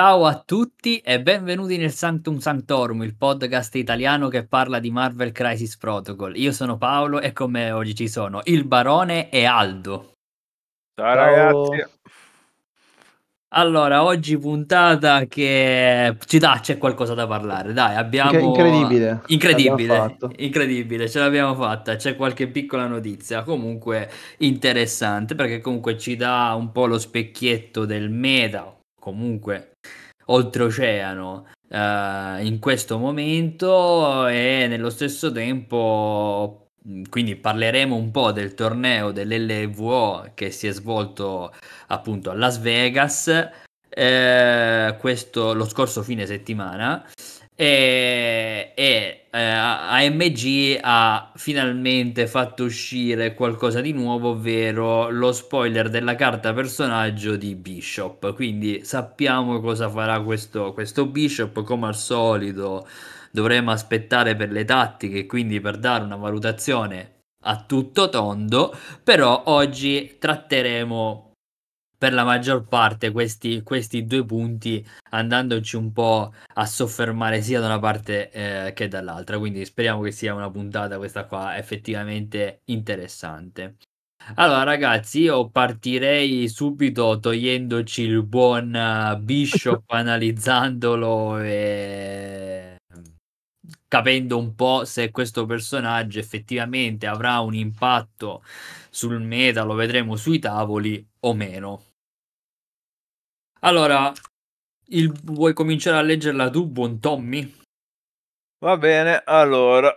[0.00, 5.30] Ciao a tutti e benvenuti nel Sanctum Sanctorum, il podcast italiano che parla di Marvel
[5.30, 6.38] Crisis Protocol.
[6.38, 10.14] Io sono Paolo e con me oggi ci sono il Barone e Aldo.
[10.94, 11.14] Ciao, Ciao.
[11.14, 11.90] ragazzi.
[13.48, 18.38] Allora, oggi puntata che ci dà, c'è qualcosa da parlare, dai, abbiamo...
[18.38, 19.20] Incre- incredibile.
[19.26, 26.54] Incredibile, incredibile, ce l'abbiamo fatta, c'è qualche piccola notizia, comunque interessante, perché comunque ci dà
[26.56, 29.66] un po' lo specchietto del meta, comunque
[30.32, 36.66] oltreoceano, eh, in questo momento e nello stesso tempo...
[37.10, 41.52] Quindi parleremo un po' del torneo dell'LVO che si è svolto
[41.88, 43.30] appunto a Las Vegas
[43.90, 47.04] eh, questo, lo scorso fine settimana
[47.60, 56.14] e, e, eh, AMG ha finalmente fatto uscire qualcosa di nuovo, ovvero lo spoiler della
[56.14, 58.32] carta personaggio di Bishop.
[58.34, 62.88] Quindi sappiamo cosa farà questo, questo Bishop, come al solito
[63.30, 70.16] dovremo aspettare per le tattiche, quindi per dare una valutazione a tutto tondo, però oggi
[70.18, 71.29] tratteremo
[72.00, 77.66] per la maggior parte questi, questi due punti andandoci un po' a soffermare sia da
[77.66, 79.38] una parte eh, che dall'altra.
[79.38, 83.76] Quindi speriamo che sia una puntata questa qua effettivamente interessante.
[84.36, 92.76] Allora, ragazzi, io partirei subito togliendoci il buon eh, Bishop, analizzandolo e
[93.86, 98.42] capendo un po' se questo personaggio effettivamente avrà un impatto
[98.88, 101.89] sul meta, lo vedremo sui tavoli o meno.
[103.62, 104.10] Allora,
[104.86, 107.54] il- vuoi cominciare a leggerla tu, buon Tommy?
[108.58, 109.94] Va bene, allora.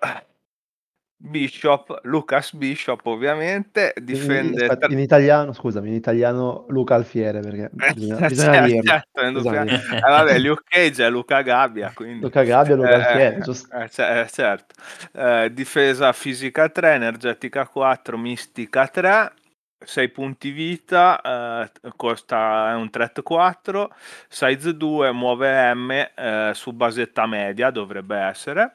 [1.15, 4.65] Bishop, Lucas Bishop ovviamente, In, difende...
[4.65, 8.89] aspetta, in italiano, scusami, in italiano Luca Alfiere, perché bisogna, Eh, bisogna certo, dirlo.
[8.91, 9.73] certo, è Bisogna.
[9.75, 12.23] Eh, vabbè, Luke Cage è Luca Gabbia, quindi...
[12.23, 13.77] Luca Gabbia, Luca Eh, Alfiere, eh, giusto?
[13.77, 14.75] eh, eh, certo.
[15.13, 19.31] Eh, difesa fisica 3, energetica 4, mistica 3,
[19.85, 23.93] 6 punti vita, eh, costa un threat 4,
[24.27, 28.73] size 2, muove M eh, su basetta media, dovrebbe essere.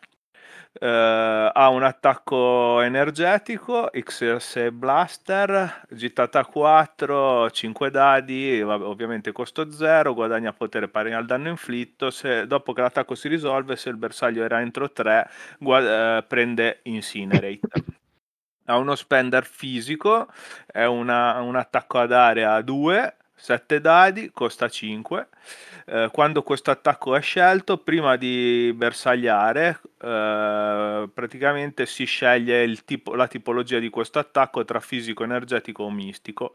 [0.80, 10.52] Eh, ha un attacco energetico, XS Blaster, gittata 4, 5 dadi, ovviamente costo 0, guadagna
[10.52, 14.60] potere pari al danno inflitto, se, dopo che l'attacco si risolve, se il bersaglio era
[14.60, 17.60] entro 3, gua- eh, prende Incinerate.
[18.68, 20.28] Ha uno spender fisico,
[20.66, 25.28] è una- un attacco ad area 2, 7 dadi, costa 5.
[25.86, 33.26] Eh, quando questo attacco è scelto, prima di bersagliare, eh, praticamente si sceglie tipo- la
[33.26, 36.50] tipologia di questo attacco tra fisico, energetico o mistico.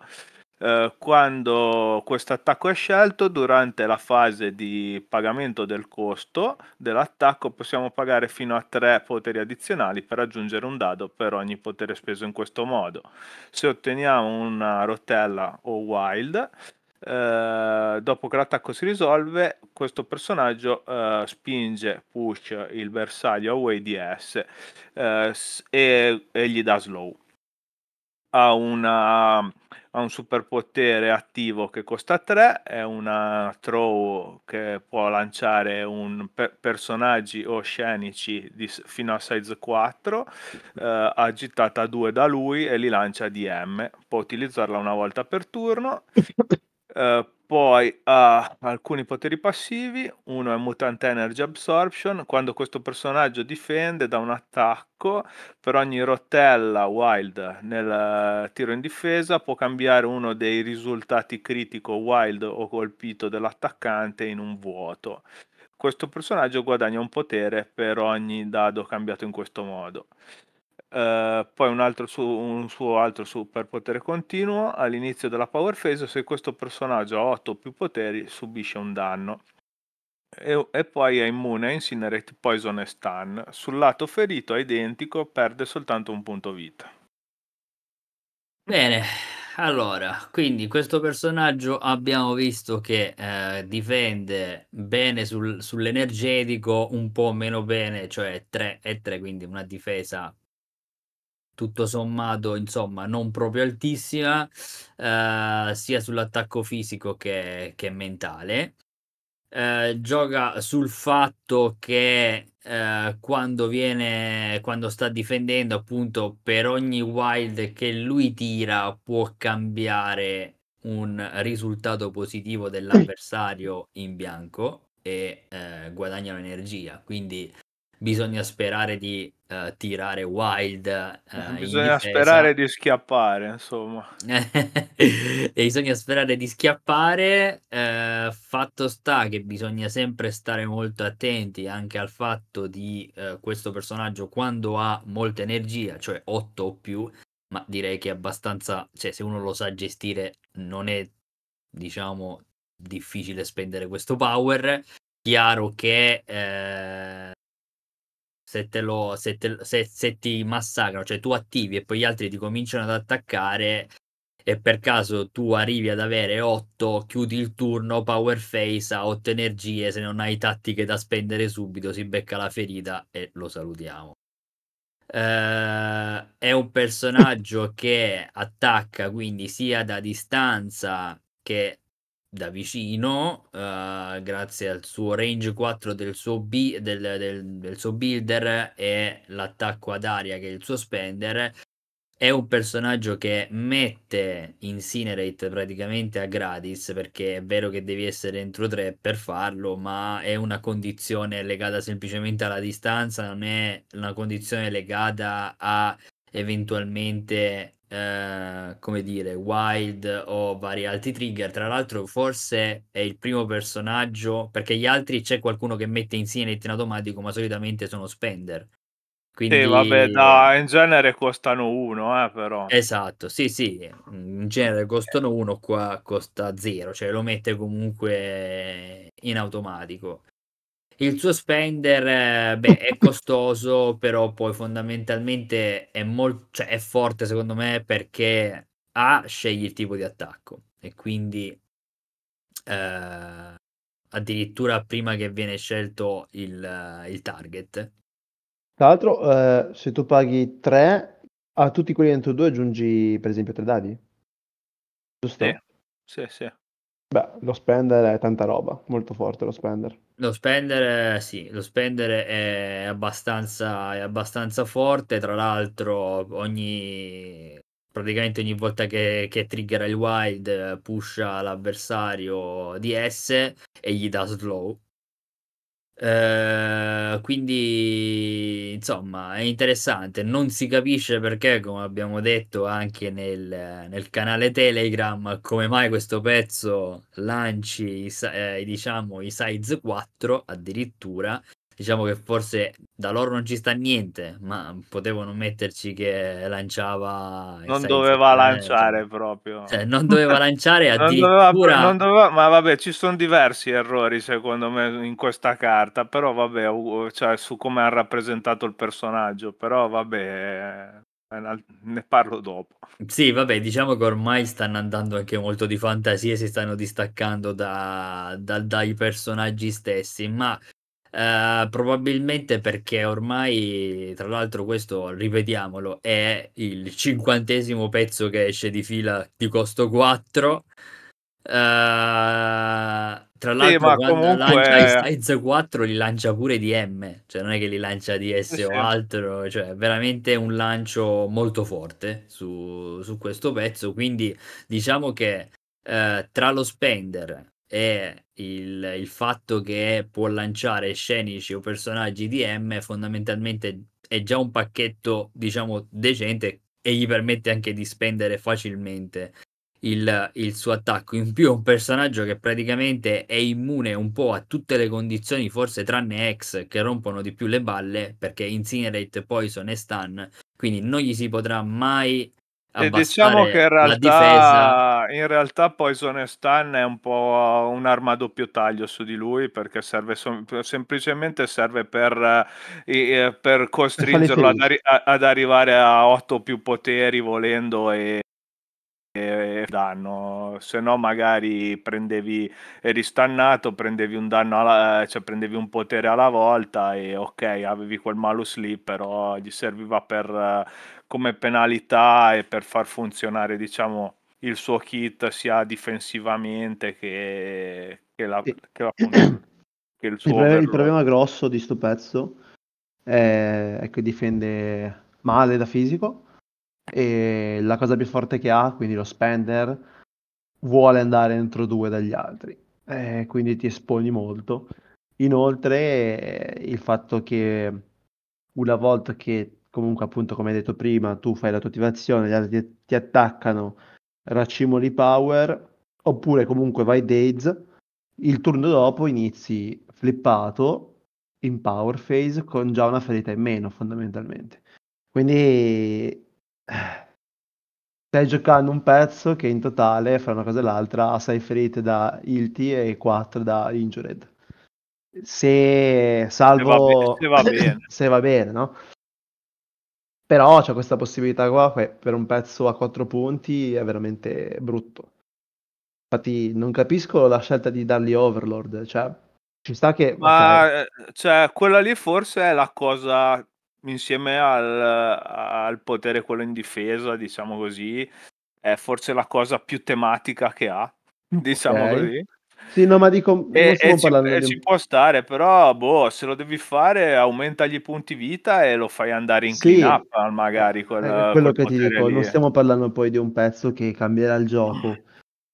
[0.66, 7.90] Eh, quando questo attacco è scelto, durante la fase di pagamento del costo dell'attacco, possiamo
[7.92, 12.32] pagare fino a 3 poteri addizionali per aggiungere un dado per ogni potere speso in
[12.32, 13.02] questo modo.
[13.50, 16.50] Se otteniamo una rotella o wild,
[17.00, 23.98] eh, dopo che l'attacco si risolve, questo personaggio eh, spinge, push il bersaglio away di
[24.18, 24.46] S
[25.34, 27.18] s- e, e gli dà slow.
[28.36, 29.52] Ha, una,
[29.96, 35.86] ha un superpotere attivo che costa 3, è una throw che può lanciare
[36.34, 40.26] per- personaggi o scenici di fino a size 4,
[40.76, 43.88] eh, ha gittata 2 da lui e li lancia di M.
[44.08, 46.04] Può utilizzarla una volta per turno.
[46.94, 54.08] Eh, poi ha alcuni poteri passivi, uno è Mutant Energy Absorption, quando questo personaggio difende
[54.08, 55.24] da un attacco,
[55.60, 61.94] per ogni rotella wild nel eh, tiro in difesa può cambiare uno dei risultati critico
[61.94, 65.22] wild o colpito dell'attaccante in un vuoto.
[65.76, 70.08] Questo personaggio guadagna un potere per ogni dado cambiato in questo modo.
[70.94, 76.24] Eh, poi un, altro su- un suo altro superpotere continuo all'inizio della power phase se
[76.24, 79.42] questo personaggio ha 8 o più poteri subisce un danno.
[80.38, 83.44] E, e poi è immune a Incinerate, Poison e Stun.
[83.50, 86.92] Sul lato ferito è identico perde soltanto un punto vita.
[88.66, 89.04] Bene,
[89.58, 97.64] allora, quindi questo personaggio abbiamo visto che eh, difende bene sul- sull'energetico, un po' meno
[97.64, 100.34] bene, cioè 3 e 3, quindi una difesa
[101.56, 104.48] tutto sommato, insomma, non proprio altissima,
[104.98, 108.76] eh, sia sull'attacco fisico che, che mentale.
[109.50, 117.72] Eh, gioca sul fatto che eh, quando viene quando sta difendendo appunto per ogni wild
[117.74, 120.56] che lui tira può cambiare
[120.86, 127.00] un risultato positivo dell'avversario in bianco e eh, guadagnano energia.
[127.04, 127.54] Quindi
[127.98, 131.22] bisogna sperare di uh, tirare wild.
[131.32, 134.08] Uh, bisogna sperare di schiappare, insomma.
[134.96, 137.64] e bisogna sperare di schiappare.
[137.70, 144.28] Uh, fatto sta che bisogna sempre stare molto attenti anche al fatto di questo personaggio
[144.28, 147.10] quando ha molta energia, cioè 8 o più.
[147.54, 151.08] Ma direi che è abbastanza, cioè, se uno lo sa gestire, non è
[151.70, 152.42] diciamo
[152.76, 154.82] difficile spendere questo power.
[155.22, 157.32] Chiaro che eh,
[158.54, 162.04] se, te lo, se, te, se, se ti massacrano, cioè tu attivi e poi gli
[162.04, 163.90] altri ti cominciano ad attaccare
[164.44, 169.32] e per caso tu arrivi ad avere 8, chiudi il turno, power face a 8
[169.32, 174.12] energie, se non hai tattiche da spendere subito si becca la ferita e lo salutiamo.
[175.06, 181.80] Uh, è un personaggio che attacca quindi sia da distanza che
[182.34, 187.94] da vicino, uh, grazie al suo range 4 del suo, bi- del, del, del suo
[187.94, 191.54] builder e l'attacco ad aria che è il suo spender.
[192.18, 198.40] È un personaggio che mette Incinerate praticamente a gratis perché è vero che devi essere
[198.40, 204.14] entro 3 per farlo, ma è una condizione legata semplicemente alla distanza, non è una
[204.14, 205.96] condizione legata a
[206.32, 211.52] eventualmente eh, come dire, Wild o vari altri trigger.
[211.52, 216.58] Tra l'altro, forse è il primo personaggio perché gli altri c'è qualcuno che mette insieme
[216.60, 218.68] in automatico, ma solitamente sono spender.
[219.32, 219.62] Quindi...
[219.62, 222.66] Sì, vabbè, da, in genere costano uno, eh, però.
[222.68, 229.38] Esatto, sì, sì, in genere costano uno, qua costa zero, cioè lo mette comunque in
[229.38, 230.24] automatico.
[230.98, 237.56] Il suo spender, beh, è costoso, però poi fondamentalmente è, molto, cioè è forte secondo
[237.56, 241.58] me perché A scegli il tipo di attacco e quindi
[242.66, 243.56] eh,
[244.10, 247.92] addirittura prima che viene scelto il, il target.
[248.76, 251.22] Tra l'altro, eh, se tu paghi 3,
[251.54, 253.98] a tutti quelli dentro 2 aggiungi per esempio 3 dadi?
[255.20, 255.46] Giusto?
[255.46, 255.58] Sì,
[256.06, 256.52] sì, sì.
[257.08, 259.98] Beh, lo spender è tanta roba, molto forte lo spender.
[260.18, 267.60] Lo spender, sì, lo spender è abbastanza, è abbastanza forte, tra l'altro ogni,
[267.92, 273.30] praticamente ogni volta che, che triggera il wild pusha l'avversario di S
[273.82, 274.80] e gli dà slow,
[276.06, 284.10] Ehm, quindi insomma è interessante, non si capisce perché, come abbiamo detto anche nel, nel
[284.10, 291.42] canale Telegram, come mai questo pezzo lanci eh, diciamo i size 4 addirittura
[291.76, 297.62] diciamo che forse da loro non ci sta niente, ma potevano metterci che lanciava.
[297.66, 299.66] Non doveva lanciare cioè, proprio.
[299.68, 301.52] Cioè, non doveva lanciare addirittura.
[301.52, 306.06] non doveva, non doveva, ma vabbè, ci sono diversi errori secondo me in questa carta,
[306.06, 311.02] però vabbè, cioè, su come ha rappresentato il personaggio, però vabbè.
[311.82, 312.76] Ne parlo dopo.
[313.08, 318.36] Sì, vabbè, diciamo che ormai stanno andando anche molto di fantasia si stanno distaccando da,
[318.38, 320.60] da, dai personaggi stessi, ma
[321.16, 328.82] Uh, probabilmente perché ormai, tra l'altro, questo ripetiamolo, è il cinquantesimo pezzo che esce di
[328.82, 330.66] fila di costo 4.
[331.44, 331.52] Uh, eh,
[333.38, 334.38] tra l'altro, sì, quando comunque...
[334.38, 338.32] lancia size 4 li lancia pure di M, cioè non è che li lancia di
[338.32, 343.94] S sì, o altro, cioè veramente un lancio molto forte su, su questo pezzo.
[343.94, 345.50] Quindi diciamo che
[345.88, 352.46] uh, tra lo spender e il, il, fatto che può lanciare scenici o personaggi di
[352.46, 359.34] M fondamentalmente è già un pacchetto diciamo decente e gli permette anche di spendere facilmente
[359.80, 361.16] il, il, suo attacco.
[361.16, 365.50] In più è un personaggio che praticamente è immune un po' a tutte le condizioni
[365.50, 370.80] forse tranne X che rompono di più le balle perché Incinerate, Poison e Stun quindi
[370.80, 372.32] non gli si potrà mai
[372.76, 378.16] e diciamo che in realtà, in realtà Poison e Stun è un po' un'arma a
[378.16, 380.16] doppio taglio su di lui perché serve
[380.62, 382.48] semplicemente serve per,
[382.86, 388.22] eh, per costringerlo ad, arri- ad, arrivare a 8 più poteri volendo e
[389.68, 390.58] danno.
[390.60, 392.52] Se no magari prendevi
[392.82, 397.98] eri stannato prendevi un danno alla, cioè prendevi un potere alla volta e ok avevi
[397.98, 400.68] quel malus lì però gli serviva per
[401.06, 408.42] come penalità e per far funzionare diciamo il suo kit sia difensivamente che, che, la,
[408.42, 409.42] che, appunto,
[409.96, 412.38] che il suo il, il problema grosso di sto pezzo
[413.04, 416.23] è che difende male da fisico
[416.92, 419.92] e la cosa più forte che ha, quindi lo spender,
[420.62, 424.68] vuole andare entro due dagli altri, eh, quindi ti esponi molto.
[425.18, 427.82] Inoltre, il fatto che
[428.54, 432.34] una volta che comunque appunto come hai detto prima tu fai la tua attivazione, gli
[432.34, 433.78] altri ti, ti attaccano,
[434.24, 435.72] racimoli power,
[436.04, 437.64] oppure comunque vai Days,
[438.18, 440.90] il turno dopo inizi flippato
[441.40, 444.62] in power phase con già una ferita in meno fondamentalmente.
[445.10, 446.26] Quindi
[448.14, 451.82] stai giocando un pezzo che in totale fra una cosa e l'altra ha 6 ferite
[451.82, 454.32] da Ilti e 4 da Injured.
[455.24, 458.76] Se salvo se va, be- se va bene, se va bene no?
[460.26, 465.12] Però c'è questa possibilità qua per un pezzo a 4 punti è veramente brutto.
[466.14, 469.12] Infatti non capisco la scelta di dargli Overlord, cioè
[469.62, 470.16] ci sta che...
[470.18, 470.86] Ma okay.
[471.14, 473.44] cioè, quella lì forse è la cosa
[473.86, 478.10] insieme al, al potere quello in difesa, diciamo così,
[478.60, 480.92] è forse la cosa più tematica che ha,
[481.28, 482.00] diciamo okay.
[482.00, 482.26] così.
[482.70, 486.34] Sì, no, ma dico, e, e ci, e ci può stare, però boh, se lo
[486.34, 490.84] devi fare, aumenta gli punti vita e lo fai andare in sì, clean up, magari.
[490.84, 492.14] Quel, è quello che ti dico, lì.
[492.14, 494.98] non stiamo parlando poi di un pezzo che cambierà il gioco.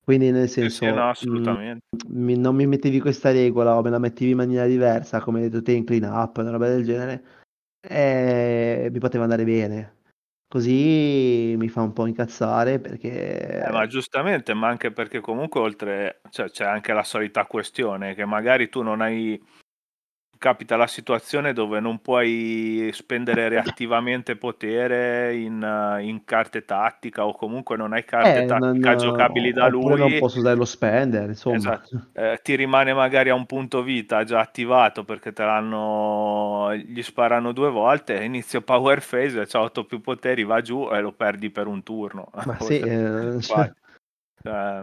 [0.09, 1.85] Quindi nel senso, sì, no, assolutamente.
[2.07, 5.39] Mh, mm, non mi mettevi questa regola o me la mettevi in maniera diversa, come
[5.39, 7.23] hai detto te in clean up, una roba del genere,
[7.89, 9.97] e mi poteva andare bene.
[10.47, 13.65] Così mi fa un po' incazzare perché...
[13.65, 18.25] Eh, ma giustamente, ma anche perché comunque oltre, cioè, c'è anche la solita questione che
[18.25, 19.41] magari tu non hai
[20.39, 27.77] capita la situazione dove non puoi spendere reattivamente potere in, in carte tattica o comunque
[27.77, 30.19] non hai carte Eh, tattica non, giocabili da oppure non lui.
[30.19, 31.57] posso usare lo spender, insomma.
[31.57, 32.07] Esatto.
[32.13, 37.51] Eh, ti rimane magari a un punto vita già attivato perché te l'hanno gli sparano
[37.51, 41.67] due volte inizio power phase c'ha 8 più poteri va giù e lo perdi per
[41.67, 43.37] un turno Ma sì, eh,
[44.41, 44.81] Cioè,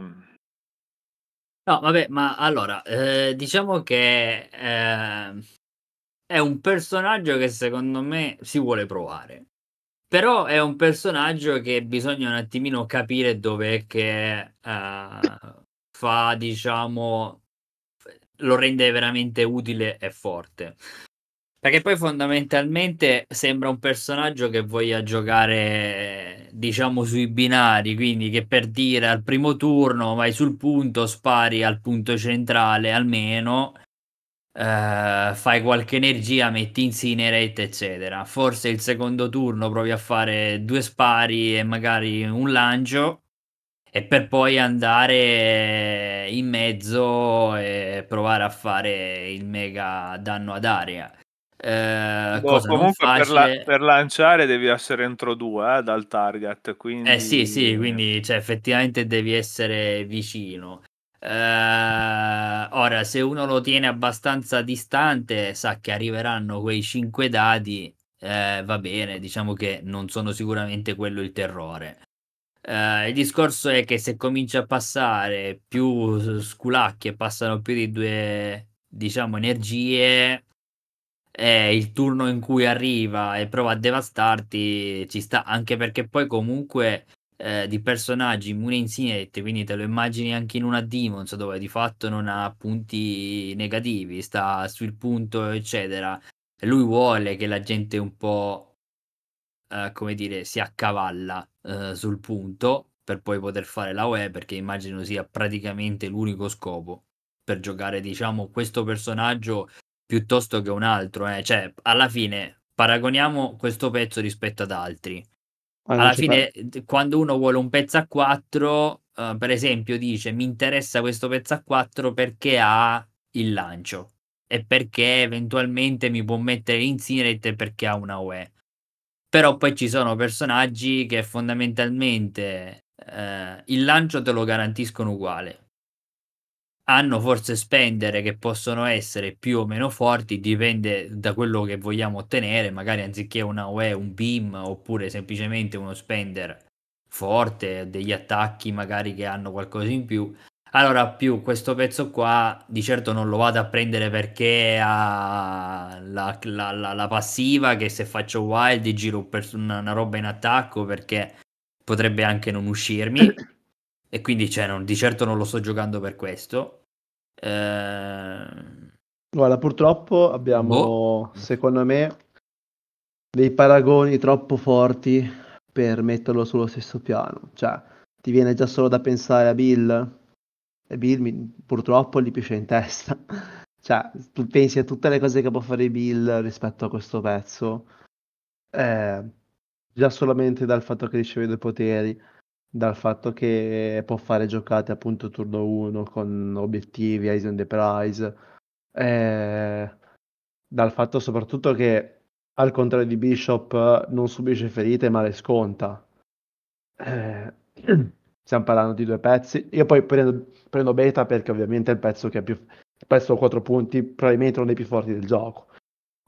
[1.69, 5.35] No, vabbè, ma allora, eh, diciamo che eh,
[6.27, 9.47] è un personaggio che secondo me si vuole provare.
[10.09, 14.55] Però è un personaggio che bisogna un attimino capire dov'è che eh,
[15.91, 17.43] fa, diciamo,
[18.41, 20.77] lo rende veramente utile e forte.
[21.59, 28.69] Perché poi fondamentalmente sembra un personaggio che voglia giocare, diciamo, sui binari, quindi che per
[28.69, 33.73] dire al primo turno vai sul punto, spari al punto centrale almeno,
[34.53, 38.25] eh, fai qualche energia, metti incinerate, eccetera.
[38.25, 43.23] Forse il secondo turno provi a fare due spari e magari un lancio
[43.91, 51.13] e per poi andare in mezzo e provare a fare il mega danno ad area.
[51.59, 56.77] Eh, boh, comunque per, la, per, lanciare devi essere entro due eh, dal target.
[56.77, 57.11] Quindi...
[57.11, 60.83] Eh sì, sì, quindi cioè, effettivamente devi essere vicino.
[61.19, 67.93] Eh, ora, se uno lo tiene abbastanza distante, sa che arriveranno quei 5 dadi.
[68.19, 72.01] Eh, va bene, diciamo che non sono sicuramente quello il terrore.
[72.67, 77.91] Uh, il discorso è che se comincia a passare più sculacchi e passano più di
[77.93, 80.46] due, diciamo, energie,
[81.37, 86.27] è il turno in cui arriva e prova a devastarti, ci sta anche perché poi
[86.27, 87.05] comunque
[87.37, 91.59] eh, di personaggi immuni in sinette, quindi te lo immagini anche in una Demons dove
[91.59, 96.19] di fatto non ha punti negativi, sta sul punto eccetera.
[96.63, 98.79] Lui vuole che la gente un po'
[99.69, 104.55] eh, come dire si accavalla eh, sul punto per poi poter fare la UE perché
[104.55, 107.05] immagino sia praticamente l'unico scopo
[107.45, 109.69] per giocare diciamo questo personaggio
[110.07, 111.29] piuttosto che un altro.
[111.29, 111.43] Eh.
[111.43, 115.25] Cioè, alla fine, paragoniamo questo pezzo rispetto ad altri.
[115.89, 116.83] Alla fine, fa...
[116.85, 121.29] quando uno vuole un pezzo a 4, uh, eh, per esempio, dice mi interessa questo
[121.29, 124.13] pezzo a 4 perché ha il lancio
[124.49, 128.53] e perché eventualmente mi può mettere in Incinerate perché ha una UE.
[129.29, 135.66] Però poi ci sono personaggi che fondamentalmente uh, il lancio te lo garantiscono uguale
[136.89, 142.19] hanno forse spendere che possono essere più o meno forti, dipende da quello che vogliamo
[142.19, 146.65] ottenere, magari anziché una UE, un beam oppure semplicemente uno spender
[147.09, 150.33] forte, degli attacchi magari che hanno qualcosa in più.
[150.73, 156.39] Allora, più questo pezzo qua di certo non lo vado a prendere perché ha la,
[156.43, 161.35] la, la, la passiva che se faccio wild giro una, una roba in attacco perché
[161.83, 163.33] potrebbe anche non uscirmi
[164.09, 166.85] e quindi cioè, non, di certo non lo sto giocando per questo.
[167.35, 168.47] Eh...
[169.29, 171.31] Guarda, purtroppo abbiamo, boh.
[171.35, 172.17] secondo me,
[173.31, 175.29] dei paragoni troppo forti
[175.71, 177.51] per metterlo sullo stesso piano.
[177.53, 177.83] Cioè,
[178.23, 180.19] ti viene già solo da pensare a Bill
[180.89, 183.19] e Bill mi, purtroppo gli pisce in testa.
[183.81, 187.87] cioè, tu pensi a tutte le cose che può fare Bill rispetto a questo pezzo.
[188.71, 189.25] Eh,
[189.93, 192.19] già solamente dal fatto che riceve due poteri,
[192.69, 198.37] dal fatto che può fare giocate appunto turno 1 con obiettivi, Eyes on the Prize,
[198.93, 199.91] eh,
[200.67, 202.13] dal fatto soprattutto che
[202.55, 206.07] al contrario di Bishop non subisce ferite ma le sconta.
[206.97, 207.53] Eh,
[208.43, 209.69] stiamo parlando di due pezzi.
[209.73, 213.35] Io poi prendo, prendo beta perché ovviamente è il pezzo che ha più il pezzo
[213.35, 215.67] a 4 punti, probabilmente uno dei più forti del gioco.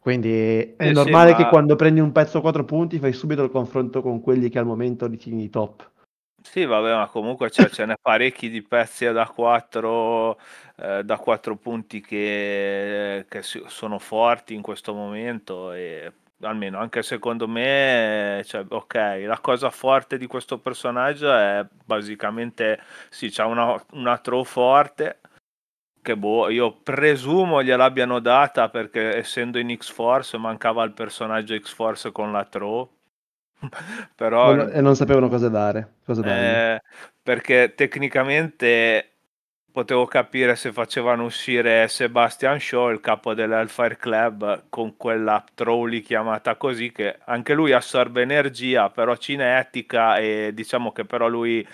[0.01, 1.43] Quindi è eh normale sì, ma...
[1.43, 4.59] che quando prendi un pezzo a 4 punti fai subito il confronto con quelli che
[4.59, 5.91] al momento ritieni top.
[6.51, 10.39] Sì, vabbè, ma comunque cioè, ce n'è parecchi di pezzi da 4,
[10.77, 17.47] eh, da 4 punti che, che, sono forti in questo momento e almeno anche secondo
[17.47, 18.95] me, cioè, ok,
[19.27, 25.21] la cosa forte di questo personaggio è basicamente, sì, c'ha una, una throw forte,
[26.01, 32.33] che boh, io presumo gliel'abbiano data perché essendo in X-Force mancava il personaggio X-Force con
[32.33, 32.98] la throw
[34.15, 35.95] Però, non, e non sapevano cosa dare.
[36.05, 36.83] Cosa eh,
[37.23, 39.11] perché tecnicamente
[39.71, 46.57] potevo capire se facevano uscire Sebastian Shaw, il capo dell'Hellfire Club, con quella Trolli chiamata
[46.57, 51.67] così, che anche lui assorbe energia, però cinetica e diciamo che però lui...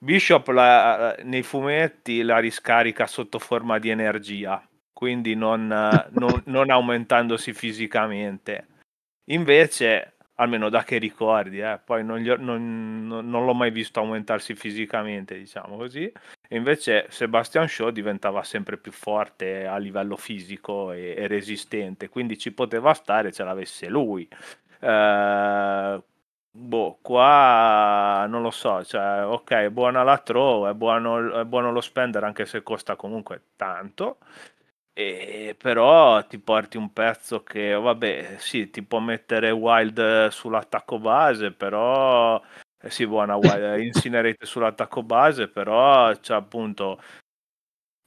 [0.00, 5.66] Bishop la, nei fumetti la riscarica sotto forma di energia, quindi non,
[6.12, 8.66] non, non aumentandosi fisicamente.
[9.30, 11.80] Invece almeno da che ricordi, eh.
[11.84, 16.10] poi non, gli, non, non, non, l'ho mai visto aumentarsi fisicamente, diciamo così,
[16.48, 22.38] e invece Sebastian Shaw diventava sempre più forte a livello fisico e, e resistente, quindi
[22.38, 24.28] ci poteva stare ce l'avesse lui.
[24.80, 26.02] Eh,
[26.50, 31.72] boh, qua non lo so, cioè, ok, è buona la throw, è buono, è buono
[31.72, 34.18] lo spender anche se costa comunque tanto.
[34.98, 41.52] E però ti porti un pezzo che, vabbè, sì, ti può mettere wild sull'attacco base,
[41.52, 42.42] però
[42.80, 47.00] eh sì, buona wild, incinerate sull'attacco base, però c'è appunto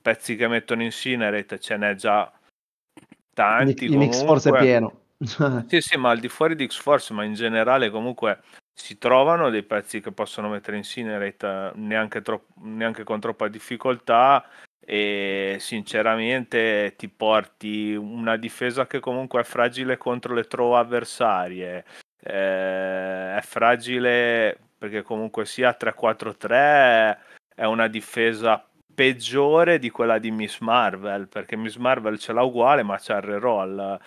[0.01, 2.29] pezzi che mettono incinerate, ce n'è già
[3.33, 3.85] tanti.
[3.85, 5.03] In X-Force è pieno.
[5.69, 8.41] sì, sì, ma al di fuori di X-Force, ma in generale comunque
[8.77, 14.45] si trovano dei pezzi che possono mettere incinerate neanche, tro- neanche con troppa difficoltà
[14.83, 21.85] e sinceramente ti porti una difesa che comunque è fragile contro le throw avversarie.
[22.23, 27.19] Eh, è fragile perché comunque sia 3-4-3
[27.53, 32.83] è una difesa peggiore di quella di Miss Marvel perché Miss Marvel ce l'ha uguale
[32.83, 33.99] ma c'ha il reroll.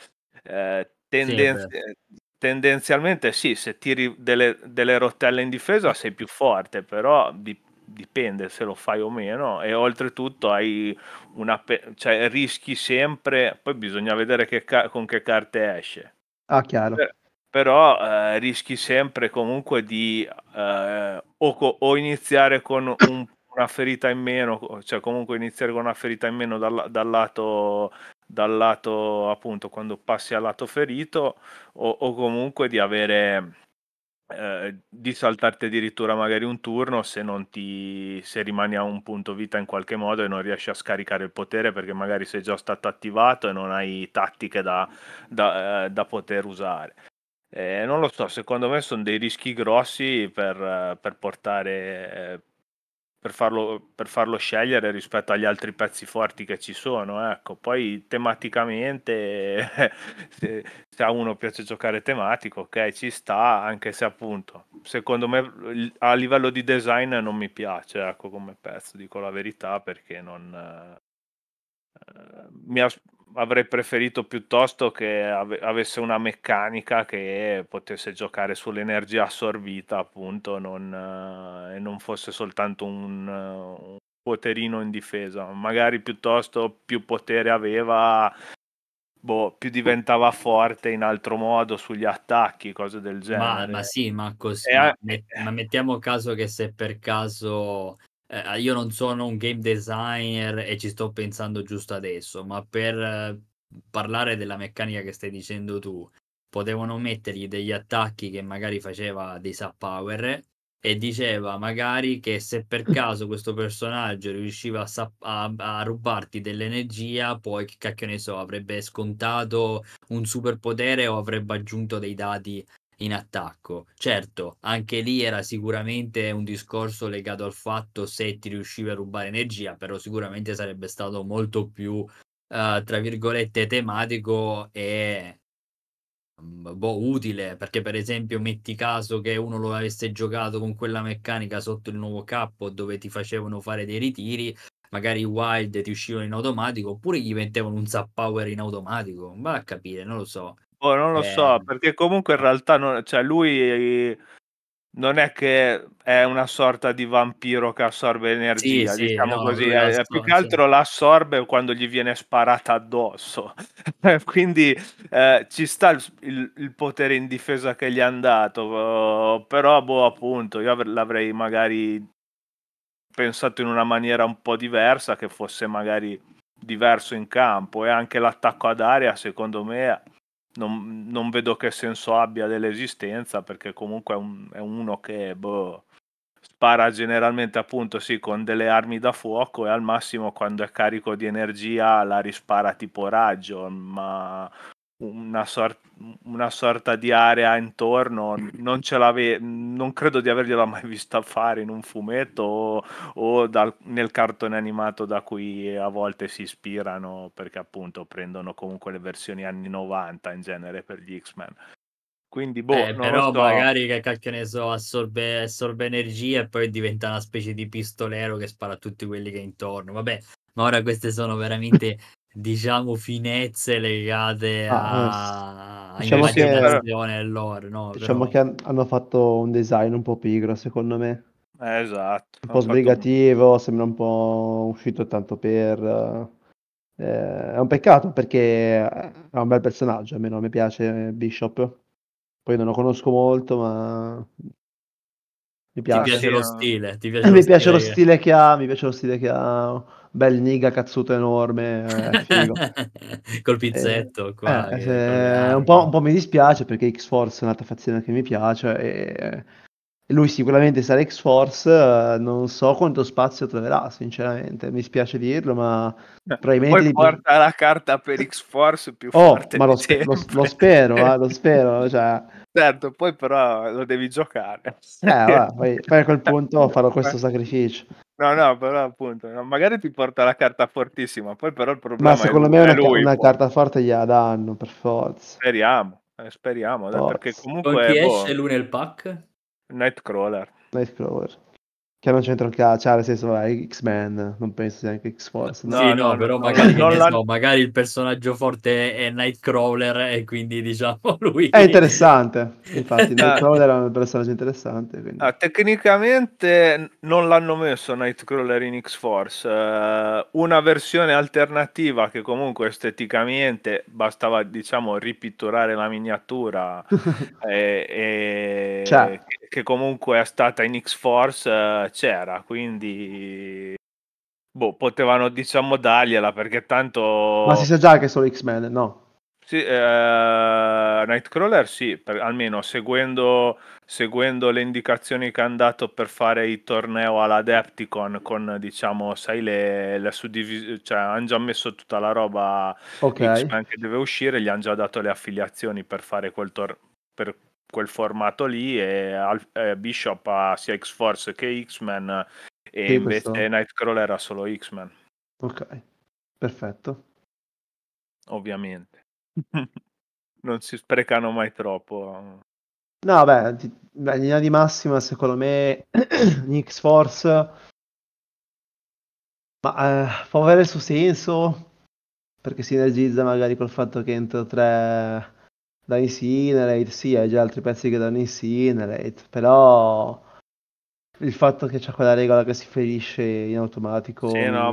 [0.42, 6.82] Eh, tendenzi- sì, tendenzialmente sì se tiri delle, delle, rotelle in difesa sei più forte
[6.82, 10.96] però di, dipende se lo fai o meno e oltretutto hai
[11.34, 16.14] una pe- cioè rischi sempre poi bisogna vedere che ca- con che carte esce.
[16.46, 16.96] Ah chiaro.
[16.96, 17.14] Per-
[17.54, 24.10] però eh, rischi sempre comunque di eh, o, co- o, iniziare con un, una ferita
[24.10, 27.92] in meno cioè comunque iniziare con una ferita in meno dal, dal lato
[28.26, 31.36] dal lato appunto quando passi al lato ferito
[31.74, 33.52] o, o comunque di avere
[34.28, 39.34] eh, di saltarti addirittura magari un turno se, non ti, se rimani a un punto
[39.34, 42.56] vita in qualche modo e non riesci a scaricare il potere perché magari sei già
[42.56, 44.88] stato attivato e non hai tattiche da,
[45.28, 46.94] da, eh, da poter usare.
[47.50, 52.42] Eh, non lo so, secondo me sono dei rischi grossi per, per portare
[53.24, 57.30] per farlo, per farlo, scegliere rispetto agli altri pezzi forti che ci sono.
[57.30, 57.56] Ecco.
[57.56, 59.66] Poi tematicamente,
[60.28, 65.92] se, se, a uno piace giocare tematico, ok, ci sta, anche se appunto, secondo me
[66.00, 70.52] a livello di design non mi piace, ecco, come pezzo, dico la verità, perché non...
[70.54, 71.00] Eh,
[72.66, 73.00] mi, as-
[73.34, 80.92] avrei preferito piuttosto che ave- avesse una meccanica che potesse giocare sull'energia assorbita, appunto, non,
[80.92, 85.46] uh, e non fosse soltanto un, un, poterino in difesa.
[85.46, 88.32] Magari piuttosto più potere aveva,
[89.20, 93.66] boh, più diventava forte in altro modo sugli attacchi, cose del genere.
[93.66, 94.72] Ma, ma sì, ma così.
[94.72, 99.60] Ma, met- ma mettiamo caso che se per caso eh, io non sono un game
[99.60, 103.40] designer e ci sto pensando giusto adesso, ma per eh,
[103.90, 106.08] parlare della meccanica che stai dicendo tu,
[106.48, 110.40] potevano mettergli degli attacchi che magari faceva dei sub power
[110.78, 116.40] e diceva magari che se per caso questo personaggio riusciva a, sap- a, a rubarti
[116.40, 122.64] dell'energia, poi che cacchio ne so, avrebbe scontato un superpotere o avrebbe aggiunto dei dati
[122.98, 123.86] in attacco.
[123.94, 129.28] Certo, anche lì era sicuramente un discorso legato al fatto se ti riuscivi a rubare
[129.28, 132.06] energia, però sicuramente sarebbe stato molto più, uh,
[132.46, 135.40] tra virgolette, tematico e
[136.42, 141.02] mm, boh, utile, perché per esempio metti caso che uno lo avesse giocato con quella
[141.02, 144.54] meccanica sotto il nuovo capo dove ti facevano fare dei ritiri,
[144.90, 149.34] magari i wild ti uscivano in automatico oppure gli mettevano un zap power in automatico,
[149.38, 150.56] va a capire, non lo so.
[150.84, 154.16] Oh, non lo Eh, so, perché comunque in realtà non, cioè lui
[154.96, 159.64] non è che è una sorta di vampiro che assorbe energia, sì, diciamo no, così,
[159.64, 163.54] è, è l'assor- più che altro l'assorbe quando gli viene sparata addosso.
[164.24, 164.76] Quindi
[165.10, 170.04] eh, ci sta il, il- potere in difesa che gli hanno dato, eh, però boh,
[170.04, 172.06] appunto, io avr- l'avrei magari
[173.14, 176.20] pensato in una maniera un po' diversa, che fosse magari
[176.54, 180.02] diverso in campo e anche l'attacco ad area, secondo me,
[180.54, 185.84] non, non vedo che senso abbia dell'esistenza perché comunque è, un- è uno che boh,
[186.40, 191.14] spara generalmente appunto sì con delle armi da fuoco e al massimo quando è carico
[191.16, 194.50] di energia la rispara tipo raggio, ma
[194.98, 195.78] una, sor-
[196.24, 201.62] una sorta di area intorno non ce l'ave- non credo di avergliela mai vista fare
[201.62, 207.30] in un fumetto o, o dal- nel cartone animato da cui a volte si ispirano
[207.34, 211.54] perché appunto prendono comunque le versioni anni 90 in genere per gli X-Men.
[212.34, 213.38] Quindi boh, Eh, però so.
[213.38, 218.36] magari che cacchio ne so, assorbe, assorbe energia e poi diventa una specie di pistolero
[218.36, 219.92] che spara a tutti quelli che è intorno.
[219.92, 220.18] Vabbè,
[220.54, 221.96] ma ora queste sono veramente,
[222.36, 227.90] diciamo, finezze legate Ah, a, a diciamo che- immaginazione e lore, no?
[227.92, 231.24] Diciamo Però- che han- hanno fatto un design un po' pigro, secondo me.
[231.60, 232.38] Eh, esatto.
[232.42, 235.78] Un po' fatto- sbrigativo, sembra un po' uscito tanto per...
[236.96, 241.78] eh, è un peccato perché è un bel personaggio, almeno a me piace Bishop.
[242.42, 244.52] Poi non lo conosco molto, ma mi
[245.72, 246.02] Ti piace.
[246.02, 248.56] piace sì, lo stile, ti piace Eh, lo mi piace lo che- stile che ha,
[248.56, 252.54] mi piace lo stile che ha, un bel niga cazzuto enorme, figo.
[253.42, 254.68] Col pizzetto qua.
[254.70, 255.54] Eh, se- armi.
[255.54, 259.44] un po', un po' mi dispiace perché X-Force è un'altra fazione che mi piace e,
[260.08, 265.94] lui sicuramente sarà X-Force, eh, non so quanto spazio troverà, sinceramente, mi spiace dirlo, ma
[266.22, 266.76] probabilmente...
[266.76, 270.44] Poi li- porta la carta per X-Force più Oh, forte ma lo, spe- lo- lo
[270.44, 272.22] spero, eh, lo spero, cioè...
[272.52, 274.76] Certo, poi però lo devi giocare.
[275.00, 277.86] Eh, vabbè, poi, poi a quel punto farò questo sacrificio.
[278.16, 282.10] No, no, però appunto, no, magari ti porta la carta fortissima, poi però il problema
[282.10, 283.22] Ma secondo è me una, lui, una poi.
[283.24, 285.34] carta forte gliela danno, per forza.
[285.34, 287.06] Speriamo, eh, speriamo, Forza.
[287.06, 289.22] perché Con comunque chi boh, esce lui nel pack?
[289.72, 290.48] Nightcrawler.
[290.70, 291.30] Nightcrawler.
[292.04, 293.34] Che non c'entra un cazzo, cioè nel senso,
[293.66, 295.66] X-Men, non penso sia anche X-Force.
[295.66, 300.12] No, sì, no, no, però no, magari, l'han- so, magari il personaggio forte è Nightcrawler
[300.12, 301.48] e quindi diciamo lui...
[301.48, 305.00] È interessante, infatti, Nightcrawler è un personaggio interessante.
[305.00, 305.24] Quindi.
[305.24, 313.82] Ah, tecnicamente non l'hanno messo Nightcrawler in X-Force, eh, una versione alternativa che comunque esteticamente
[313.86, 316.84] bastava diciamo ripitturare la miniatura
[317.48, 319.20] e, e- C'è.
[319.54, 323.74] Che, comunque è stata in X-Force eh, c'era, quindi
[324.50, 327.44] boh, potevano diciamo dargliela perché tanto...
[327.46, 329.02] Ma si sa già che sono X-Men, no?
[329.46, 336.48] Sì, eh, Nightcrawler sì, per- almeno seguendo, seguendo le indicazioni che hanno dato per fare
[336.50, 342.10] il torneo all'Adepticon con, diciamo, sai, le, le suddivisioni, cioè hanno già messo tutta la
[342.12, 343.18] roba Ok.
[343.34, 346.78] X-Men che deve uscire, gli hanno già dato le affiliazioni per fare quel, tor-
[347.12, 347.36] per
[347.66, 352.26] quel formato lì e Al- eh, Bishop ha sia X-Force che X-Men
[352.70, 354.90] e Sì, invece questo- Nightcrawler ha solo X-Men,
[355.42, 355.80] Ok,
[356.38, 357.04] perfetto.
[358.28, 359.04] ovviamente.
[360.44, 362.40] Non si sprecano mai troppo.
[363.06, 363.54] No, beh,
[363.92, 365.86] beh, in linea di massima, secondo me,
[366.60, 367.50] X-Force
[369.64, 371.70] ma, eh, può avere il suo senso
[372.38, 375.43] perché sinergizza magari col fatto che entro tre
[375.84, 380.22] da Incinerate, sì, hai già altri pezzi che danno Incinerate, però
[381.18, 384.72] il fatto che c'è quella regola che si ferisce in automatico Sì, no,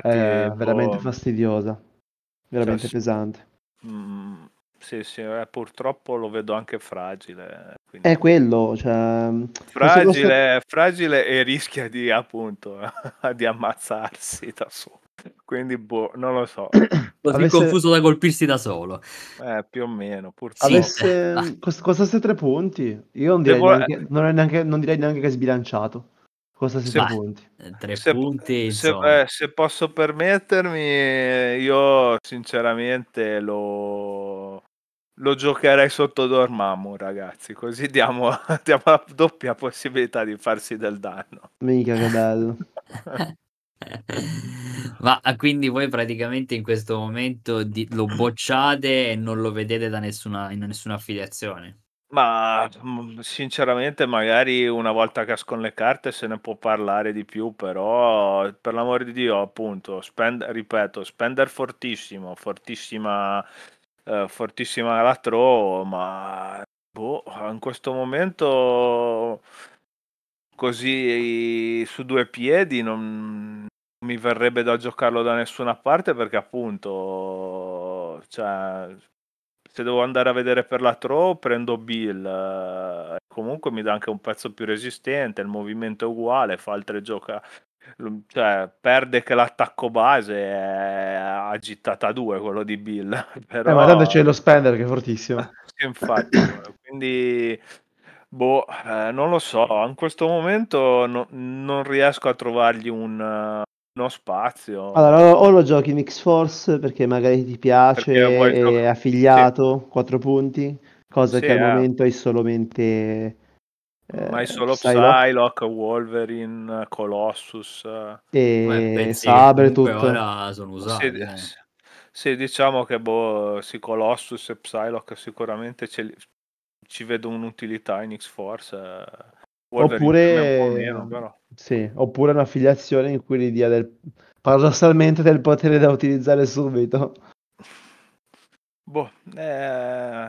[0.00, 1.80] è boh, veramente fastidiosa,
[2.48, 2.92] veramente sì.
[2.92, 3.46] pesante.
[3.86, 4.44] mm,
[4.78, 7.74] sì, sì, eh, purtroppo lo vedo anche fragile.
[7.88, 9.30] quindi- È quello, cioè...
[9.70, 12.78] fragile, fragile e rischia di appunto
[13.34, 15.00] di ammazzarsi da solo.
[15.44, 16.68] Quindi, boh, non lo so,
[17.20, 19.02] Così avesse- confuso da colpirsi da solo.
[19.42, 20.72] eh, più o meno, purtroppo.
[20.72, 24.98] Avesse cost- costasse tre punti, io non direi, Devo- neanche, non, è neanche, non direi
[24.98, 26.08] neanche che è sbilanciato.
[26.58, 27.06] Tre Dai.
[27.06, 27.48] punti.
[27.58, 28.88] Eh, Tre Se, punti, se-
[29.20, 30.80] eh, se posso permettermi,
[31.62, 34.64] io sinceramente lo,
[35.20, 38.30] lo giocherei sotto Dormammu, ragazzi, così diamo,
[38.64, 41.50] diamo la doppia possibilità di farsi del danno.
[41.64, 42.56] Mica che bello.
[45.00, 49.88] Ma ah, quindi voi praticamente in questo momento di- lo bocciate e non lo vedete
[49.88, 51.78] da nessuna, in nessuna affiliazione?
[52.10, 57.24] Ma mm, sinceramente, magari una volta che escono le carte se ne può parlare di
[57.26, 63.44] più, però per l'amore di Dio, appunto, spend, ripeto, spender fortissimo, fortissima,
[64.04, 69.42] eh, fortissima la throw, ma boh, in questo momento
[70.58, 73.64] così su due piedi non
[74.04, 78.88] mi verrebbe da giocarlo da nessuna parte perché appunto cioè,
[79.70, 84.10] se devo andare a vedere per la throw prendo Bill eh, comunque mi dà anche
[84.10, 87.40] un pezzo più resistente il movimento è uguale fa altre gioca
[88.26, 93.70] cioè perde che l'attacco base è agitata 2 quello di Bill però...
[93.70, 95.52] Eh, ma tanto c'è lo spender che è fortissimo.
[95.84, 96.36] Infatti
[96.82, 97.58] quindi
[98.28, 103.64] boh eh, non lo so in questo momento no, non riesco a trovargli un
[103.98, 104.92] uno spazio.
[104.92, 109.88] Allora, o lo giochi in X-Force perché magari ti piace, è affiliato, sì.
[109.90, 111.72] 4 punti, cosa sì, che al eh.
[111.72, 113.36] momento hai solamente...
[114.10, 117.86] Eh, Ma hai solo Psylocke, Psylocke Wolverine, Colossus
[118.30, 120.06] e Sabre tutto.
[120.06, 121.10] Ora sono usati.
[121.10, 121.36] Sì, eh.
[122.10, 125.86] sì, diciamo che boh, sì, Colossus e Psylocke sicuramente
[126.86, 128.76] ci vedo un'utilità in X-Force.
[128.76, 129.36] Eh
[129.70, 131.38] Wolverine oppure, meno, però.
[131.54, 133.98] Sì, oppure un'affiliazione in cui gli dia del,
[134.40, 137.14] paradossalmente del potere da utilizzare subito.
[138.88, 140.28] Boh, eh...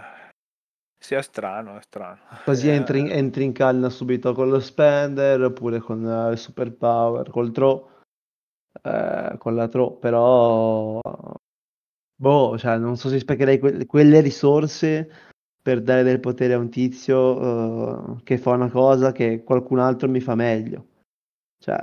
[0.97, 2.19] sì, è strano, è strano.
[2.43, 2.73] Così eh...
[2.73, 7.29] entri, in, entri in canna subito con lo spender, oppure con uh, il super power,
[7.29, 7.89] col throw,
[8.81, 10.99] eh, con la throw, però...
[12.21, 15.28] Boh, cioè, non so se sprecherei que- quelle risorse
[15.61, 20.09] per dare del potere a un tizio uh, che fa una cosa che qualcun altro
[20.09, 20.87] mi fa meglio.
[21.57, 21.77] Cioè,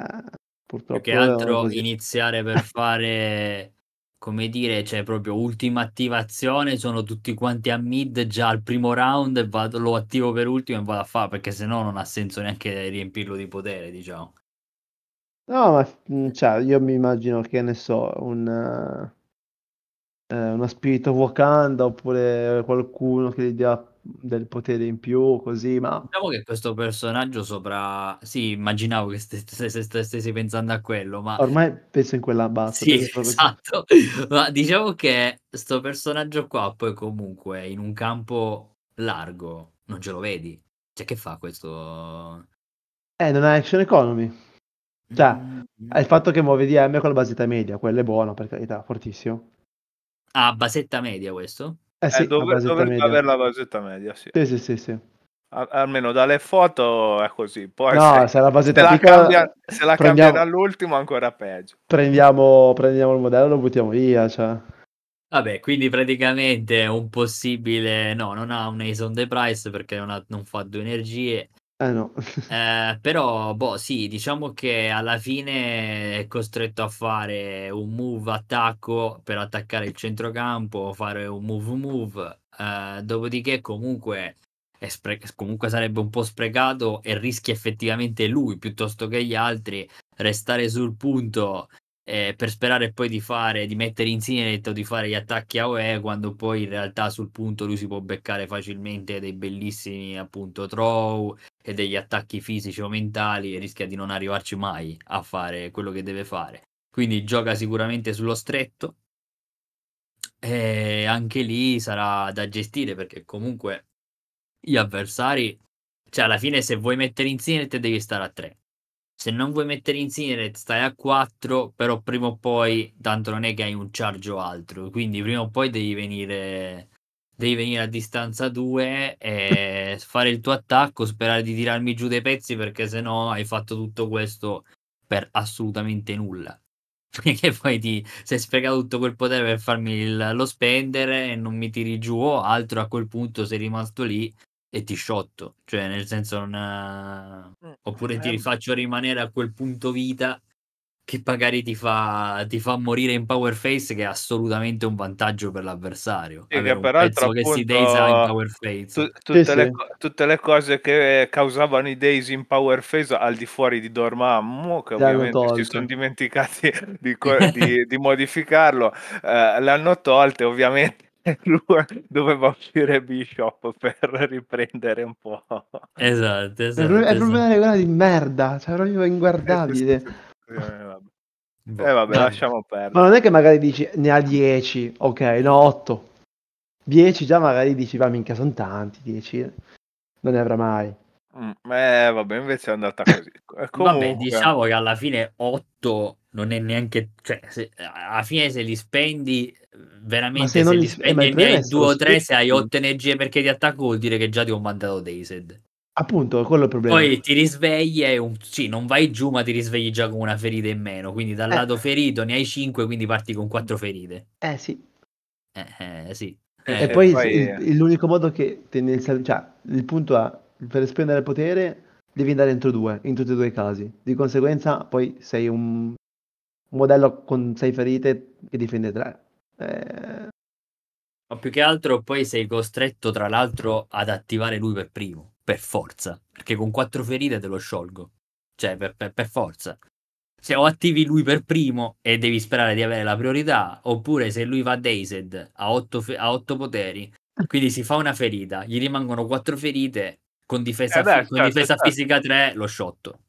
[0.64, 1.00] purtroppo...
[1.00, 3.74] Più che altro iniziare per fare,
[4.18, 9.36] come dire, cioè proprio ultima attivazione, sono tutti quanti a mid già al primo round
[9.36, 12.04] e vado, lo attivo per ultimo e vado a fare, perché se no non ha
[12.04, 14.32] senso neanche riempirlo di potere, diciamo.
[15.48, 19.12] No, ma mm, cioè, io mi immagino che ne so, un...
[19.12, 19.24] Uh
[20.26, 26.00] eh, uno spirito Wakanda oppure qualcuno che gli dia del potere in più, così, ma...
[26.04, 28.16] Diciamo che questo personaggio sopra...
[28.22, 31.40] Sì, immaginavo che stessi, stessi pensando a quello, ma...
[31.40, 32.84] Ormai penso in quella bassa.
[32.84, 33.84] Sì, esatto.
[34.30, 40.20] ma diciamo che sto personaggio qua poi comunque in un campo largo non ce lo
[40.20, 40.60] vedi.
[40.92, 42.46] Cioè, che fa questo?
[43.16, 44.44] Eh, non ha action economy.
[45.14, 45.60] Cioè, mm.
[45.94, 49.50] il fatto che muove DM con la basetta media, quello è buono, per carità, fortissimo.
[50.38, 51.76] Ah, basetta media questo?
[51.98, 54.28] Eh sì, eh, dovrebbe avere la basetta media, sì.
[54.30, 54.98] Sì, sì, sì, sì.
[55.48, 57.68] almeno dalle foto è così.
[57.68, 60.96] Poi no, se, se la basetta se piccola, la, cambia, se la prendiamo, cambia dall'ultimo
[60.96, 61.76] ancora peggio.
[61.86, 64.54] Prendiamo, prendiamo il modello e lo buttiamo via, cioè.
[65.28, 68.12] Vabbè, quindi praticamente è un possibile...
[68.14, 71.48] No, non ha un Ace on the Price perché non, ha, non fa due energie
[71.78, 72.12] eh no.
[72.48, 79.20] eh, però, boh, sì, diciamo che alla fine è costretto a fare un move attacco
[79.24, 84.36] per attaccare il centrocampo, fare un move move, eh, dopodiché comunque,
[84.86, 90.68] spre- comunque sarebbe un po' sprecato e rischia effettivamente lui piuttosto che gli altri restare
[90.68, 91.68] sul punto
[92.08, 95.66] eh, per sperare poi di fare, di mettere in sinetto, di fare gli attacchi a
[95.66, 100.66] UE quando poi in realtà sul punto lui si può beccare facilmente dei bellissimi appunto
[100.68, 105.72] throw e degli attacchi fisici o mentali e rischia di non arrivarci mai a fare
[105.72, 106.68] quello che deve fare.
[106.88, 108.98] Quindi gioca sicuramente sullo stretto
[110.38, 113.86] e anche lì sarà da gestire perché comunque
[114.60, 115.58] gli avversari,
[116.08, 118.58] cioè alla fine se vuoi mettere in sinet devi stare a 3
[119.18, 123.44] se non vuoi mettere in Cineret stai a 4, però prima o poi, tanto non
[123.44, 126.90] è che hai un charge o altro, quindi prima o poi devi venire,
[127.36, 132.22] devi venire a distanza 2 e fare il tuo attacco, sperare di tirarmi giù dei
[132.22, 134.64] pezzi perché se no hai fatto tutto questo
[135.06, 136.58] per assolutamente nulla.
[137.22, 141.56] Perché poi ti sei sprecato tutto quel potere per farmi il, lo spendere e non
[141.56, 144.34] mi tiri giù o altro, a quel punto sei rimasto lì
[144.68, 147.54] e ti sciotto, cioè nel senso non...
[147.64, 150.38] Mm, oppure ti rifaccio rimanere a quel punto vita
[151.06, 155.52] che magari ti fa, ti fa morire in power face che è assolutamente un vantaggio
[155.52, 156.46] per l'avversario.
[156.48, 158.86] Sì, che peraltro appunto, che si daisa in power face.
[158.92, 159.94] Tu, tutte, sì, le, sì.
[159.98, 164.82] tutte, le, cose che causavano i days in power face al di fuori di Dormammu,
[164.82, 167.16] che ovviamente si sono dimenticati di,
[167.52, 168.92] di, di modificarlo,
[169.22, 171.04] eh, le hanno tolte ovviamente
[172.08, 173.96] doveva uscire Bishop per
[174.28, 175.44] riprendere un po'.
[175.94, 177.30] Esatto, È esatto, proprio, è proprio esatto.
[177.30, 180.24] una regola di merda, cioè proprio inguardabile.
[180.48, 180.54] Eh,
[180.84, 181.04] vabbè,
[181.64, 182.14] Boh, Eh, vabbè, vabbè.
[182.14, 183.04] lasciamo Ma perdere.
[183.04, 186.08] non è che magari dici ne ha 10, ok, no 8.
[186.84, 189.38] 10 già magari dici, va minchia, sono tanti, 10.
[190.20, 190.94] Non ne avrà mai.
[191.36, 193.28] Mm, eh, vabbè, invece è andata così.
[193.28, 198.48] Eh, Vabbè, Comunque, diciamo che alla fine 8 non è neanche, cioè, se- alla fine
[198.50, 199.54] se li spendi,
[200.02, 201.88] veramente Ma se se, non li eh, spendi ma il ne hai è 2 o
[201.88, 202.64] se lo 3, se hai spendi.
[202.64, 205.60] 8 energie perché ti attacco vuol dire che già ti ho mandato Dazed.
[205.98, 206.96] Appunto, quello è il problema.
[206.96, 208.34] Poi ti risvegli e un...
[208.40, 211.12] sì, non vai giù, ma ti risvegli già con una ferita in meno.
[211.12, 211.54] Quindi dal Eh.
[211.54, 214.26] lato ferito ne hai 5, quindi parti con 4 ferite.
[214.38, 214.78] Eh sì.
[215.52, 216.36] Eh, eh, sì.
[216.64, 220.30] Eh, E poi, poi- il- l'unico modo che tendenzial- cioè, il punto è
[220.66, 221.82] per spendere il potere
[222.12, 223.90] devi andare entro due, in tutti e due i casi.
[224.02, 229.24] Di conseguenza, poi sei un, un modello con 6 ferite che difende 3.
[229.58, 230.28] Eh,
[231.28, 235.58] Ma più che altro poi sei costretto, tra l'altro, ad attivare lui per primo, per
[235.60, 238.10] forza, perché con quattro ferite te lo sciolgo.
[238.56, 239.78] Cioè, per, per- per forza.
[240.40, 244.44] Se o attivi lui per primo e devi sperare di avere la priorità, oppure se
[244.44, 247.12] lui va dazed a 8, a otto poteri,
[247.46, 251.38] quindi si fa una ferita, gli rimangono quattro ferite, con difesa, Eh beh, fi- con
[251.38, 251.88] certo, difesa certo.
[251.88, 253.20] fisica 3 lo shotto.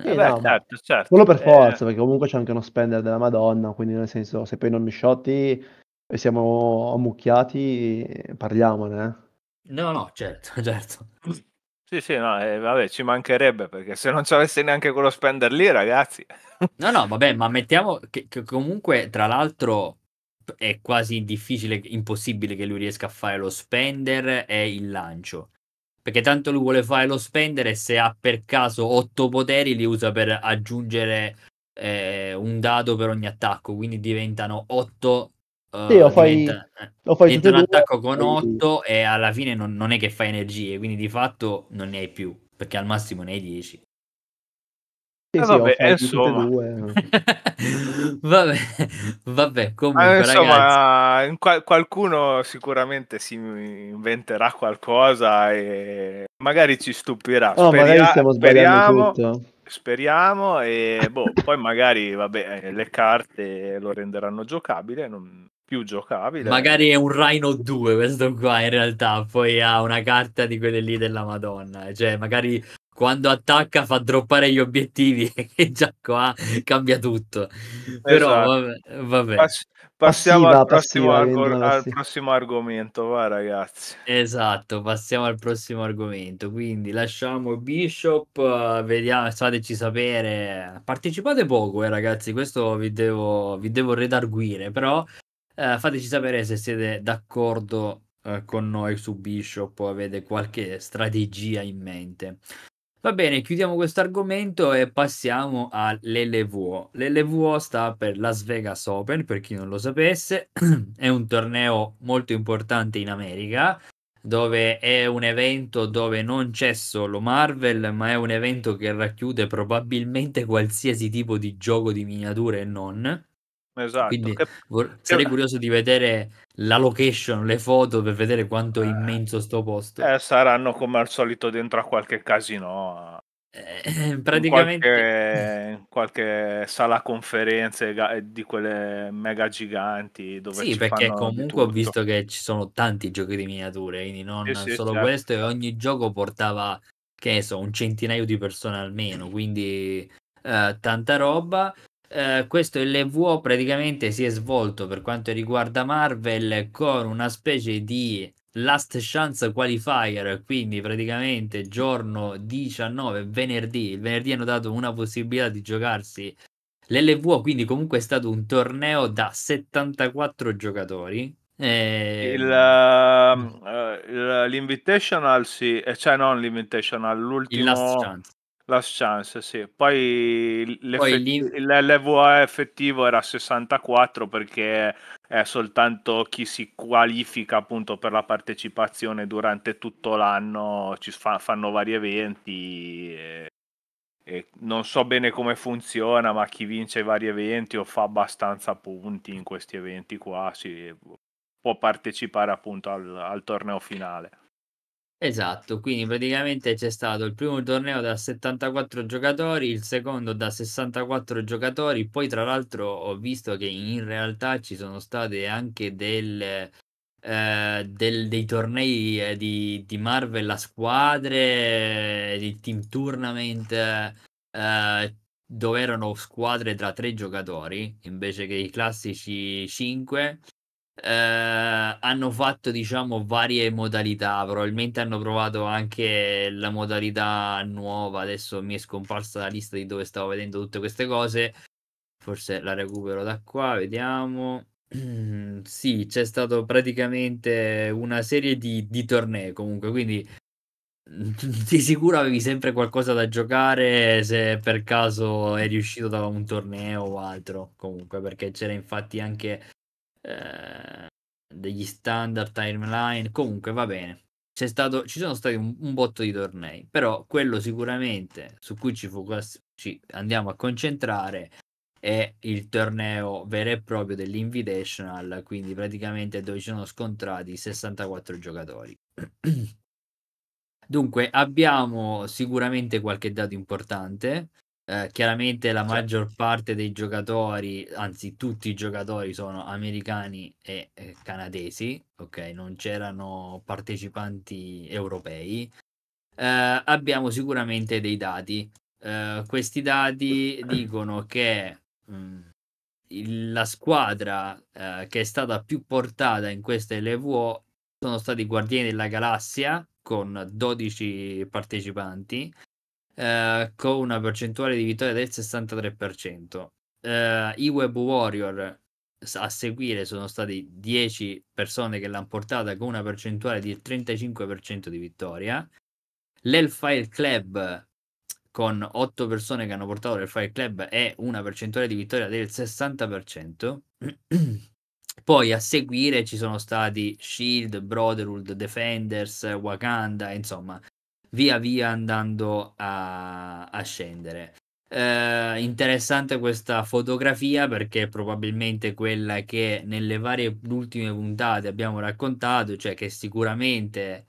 [0.00, 1.10] Sì, Eh, Eh beh, no, certo, certo.
[1.10, 4.44] Quello per Eh, forza, perché comunque c'è anche uno spender della Madonna, quindi nel senso,
[4.44, 5.62] se poi non mi shotti
[6.06, 9.04] e siamo ammucchiati, parliamone.
[9.04, 9.22] eh.
[9.68, 11.06] No, no, certo, certo.
[11.94, 15.52] Sì, sì, no, eh, vabbè, ci mancherebbe perché se non ci avesse neanche quello spender
[15.52, 16.26] lì, ragazzi.
[16.78, 19.98] No, no, vabbè, ma mettiamo che, che comunque, tra l'altro,
[20.56, 25.50] è quasi difficile, impossibile che lui riesca a fare lo spender e il lancio.
[26.02, 29.84] Perché tanto lui vuole fare lo spender e se ha per caso otto poteri li
[29.84, 31.36] usa per aggiungere
[31.74, 35.33] eh, un dado per ogni attacco, quindi diventano otto.
[35.74, 39.02] Eh, Sì, o fai- diventa, eh, Lo fai diventa un attacco con poi- 8 e
[39.02, 42.34] alla fine non, non è che fai energie, quindi di fatto non ne hai più,
[42.56, 43.82] perché al massimo ne hai 10.
[45.34, 46.44] Sì, Eh, sì, vabbè, e insomma.
[46.44, 46.74] due.
[48.22, 48.56] vabbè,
[49.24, 57.54] vabbè, comunque ragazzi, insomma, in qual- qualcuno sicuramente si inventerà qualcosa e magari ci stupirà.
[57.56, 59.42] No, magari Speria- stiamo sbagliando speriamo, tutto.
[59.64, 66.48] speriamo e boh, poi magari vabbè, eh, le carte lo renderanno giocabile, non più giocabile.
[66.48, 70.80] magari è un Rhino 2 questo qua in realtà, poi ha una carta di quelle
[70.80, 72.62] lì della Madonna, cioè magari
[72.94, 77.48] quando attacca fa droppare gli obiettivi e già qua cambia tutto.
[78.00, 78.48] Però Esatto.
[78.48, 79.34] vabbè, vabbè.
[79.34, 83.96] Pass- passiamo Passiva, al prossimo, passiva, diventa al prossimo argomento, va ragazzi.
[84.04, 86.50] Esatto, passiamo al prossimo argomento.
[86.52, 90.80] Quindi lasciamo Bishop, vediamo, fateci sapere.
[90.84, 95.04] Partecipate poco, eh, ragazzi, questo vi devo, vi devo redarguire, però
[95.54, 101.60] eh, fateci sapere se siete d'accordo eh, con noi su Bishop o avete qualche strategia
[101.62, 102.38] in mente.
[103.04, 106.88] Va bene, chiudiamo questo argomento e passiamo all'LVO.
[106.94, 110.48] L'LVO sta per Las Vegas Open, per chi non lo sapesse,
[110.96, 113.78] è un torneo molto importante in America,
[114.22, 119.48] dove è un evento dove non c'è solo Marvel, ma è un evento che racchiude
[119.48, 123.26] probabilmente qualsiasi tipo di gioco di miniature e non.
[123.76, 124.06] Esatto.
[124.06, 128.86] Quindi Che- vor- sarei curioso di vedere la location, le foto per vedere quanto è
[128.86, 130.02] immenso sto posto.
[130.06, 133.22] eh, saranno come al solito dentro a qualche casino.
[133.50, 140.76] Eh, in praticamente qualche, in qualche sala conferenze ga- di quelle mega giganti dove Sì,
[140.76, 144.74] perché comunque ho visto che ci sono tanti giochi di miniature, quindi non Sì, sì,
[144.74, 145.06] solo certo.
[145.06, 146.80] questo, e ogni gioco portava,
[147.14, 150.10] che so, un centinaio di persone almeno, quindi
[150.42, 151.72] eh, tanta roba.
[152.08, 158.32] Eh, questo LVO praticamente si è svolto per quanto riguarda Marvel con una specie di
[158.52, 165.60] last chance qualifier, quindi praticamente giorno 19, venerdì, il venerdì hanno dato una possibilità di
[165.62, 166.34] giocarsi
[166.88, 171.34] L'LVO quindi comunque è stato un torneo da 74 giocatori.
[171.56, 172.32] E...
[172.36, 177.18] Il, ehm, eh, il- l'invitational sì, eh, cioè non l'invitational,
[177.48, 178.32] il l'ultimo last chance.
[178.66, 179.66] Last chance, sì.
[179.68, 184.94] Poi, Poi l'LVA effettivo era 64 perché
[185.26, 191.70] è soltanto chi si qualifica appunto per la partecipazione durante tutto l'anno, ci fa- fanno
[191.70, 193.14] vari eventi.
[193.14, 193.48] E,
[194.24, 198.74] e non so bene come funziona, ma chi vince i vari eventi o fa abbastanza
[198.76, 200.94] punti in questi eventi qua, sì,
[201.60, 204.30] può partecipare appunto al, al torneo finale.
[205.16, 211.42] Esatto, quindi praticamente c'è stato il primo torneo da 74 giocatori, il secondo da 64
[211.44, 216.70] giocatori, poi tra l'altro ho visto che in realtà ci sono state anche delle,
[217.20, 225.80] eh, del- dei tornei eh, di, di Marvel a squadre, di team tournament, eh, dove
[225.80, 230.40] erano squadre tra tre giocatori invece che i classici cinque.
[230.96, 231.08] Eh,
[232.00, 234.44] hanno fatto diciamo varie modalità.
[234.44, 238.22] Probabilmente hanno provato anche la modalità nuova.
[238.22, 241.54] Adesso mi è scomparsa la lista di dove stavo vedendo tutte queste cose.
[242.22, 244.66] Forse la recupero da qua vediamo.
[245.64, 250.26] Sì c'è stato praticamente una serie di, di tornei comunque quindi
[251.68, 257.02] di sicuro avevi sempre qualcosa da giocare se per caso è riuscito da un torneo
[257.02, 259.62] o altro comunque perché c'era infatti anche
[260.24, 261.06] eh,
[261.54, 263.30] degli standard timeline.
[263.30, 264.22] Comunque va bene.
[264.52, 269.08] Stato, ci sono stati un, un, botto di tornei, però quello sicuramente su cui ci,
[269.08, 271.50] focus, ci andiamo a concentrare
[271.98, 278.96] è il torneo vero e proprio dell'Invitational, quindi praticamente dove ci sono scontrati 64 giocatori.
[280.86, 284.50] Dunque, abbiamo sicuramente qualche dato importante.
[284.86, 290.90] Eh, chiaramente la maggior parte dei giocatori, anzi tutti i giocatori sono americani e
[291.22, 292.36] canadesi, ok?
[292.54, 295.70] Non c'erano partecipanti europei.
[296.36, 298.70] Eh, abbiamo sicuramente dei dati.
[299.00, 302.16] Eh, questi dati dicono che mh,
[303.14, 307.64] mm, la squadra eh, che è stata più portata in queste LVO
[307.98, 312.52] sono stati i Guardiani della Galassia con 12 partecipanti
[313.14, 316.66] eh, con una percentuale di vittoria del 63%.
[317.00, 318.80] Eh, I Web Warrior
[319.34, 324.98] a seguire sono stati 10 persone che l'hanno portata con una percentuale di 35% di
[324.98, 325.66] vittoria.
[326.42, 327.86] L'Hellfire Club
[328.50, 333.78] con 8 persone che hanno portato l'Hellfire Club è una percentuale di vittoria del 60%.
[335.24, 340.80] Poi a seguire ci sono stati Shield, Brotherhood, Defenders, Wakanda, insomma,
[341.34, 344.54] via via andando a, a scendere.
[344.88, 352.76] Eh, interessante questa fotografia perché è probabilmente quella che nelle varie ultime puntate abbiamo raccontato,
[352.76, 354.26] cioè che sicuramente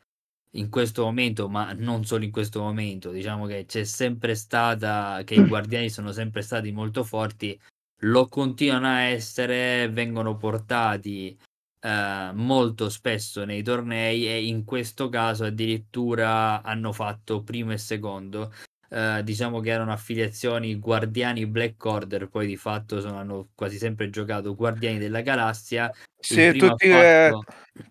[0.55, 5.35] in questo momento, ma non solo in questo momento, diciamo che c'è sempre stata, che
[5.35, 7.59] i guardiani sono sempre stati molto forti,
[7.99, 11.37] lo continuano a essere, vengono portati
[11.85, 18.51] eh, molto spesso nei tornei e in questo caso addirittura hanno fatto primo e secondo.
[18.89, 24.09] Eh, diciamo che erano affiliazioni Guardiani Black Order, poi di fatto sono, hanno quasi sempre
[24.09, 25.91] giocato Guardiani della Galassia.
[26.19, 27.03] Sì, tutti, fatto...
[27.03, 27.31] eh,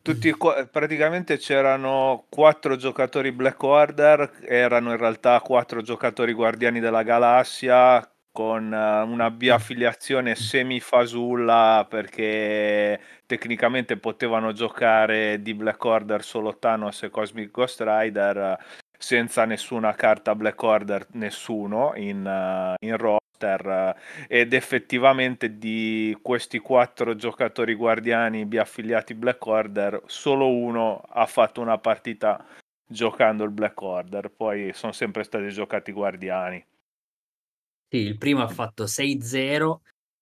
[0.02, 0.34] tutti,
[0.72, 8.72] praticamente c'erano quattro giocatori Black Order, erano in realtà quattro giocatori Guardiani della Galassia con
[8.72, 17.52] uh, una biaffiliazione semifasulla perché tecnicamente potevano giocare di Black Order solo Thanos e Cosmic
[17.52, 18.58] Ghost Rider
[18.98, 23.94] senza nessuna carta Black Order nessuno in, uh, in roster.
[24.26, 31.78] Ed effettivamente di questi quattro giocatori guardiani biaffiliati Black Order solo uno ha fatto una
[31.78, 32.44] partita
[32.84, 34.28] giocando il Black Order.
[34.28, 36.64] Poi sono sempre stati giocati guardiani
[37.88, 39.80] sì, il primo ha fatto 6-0,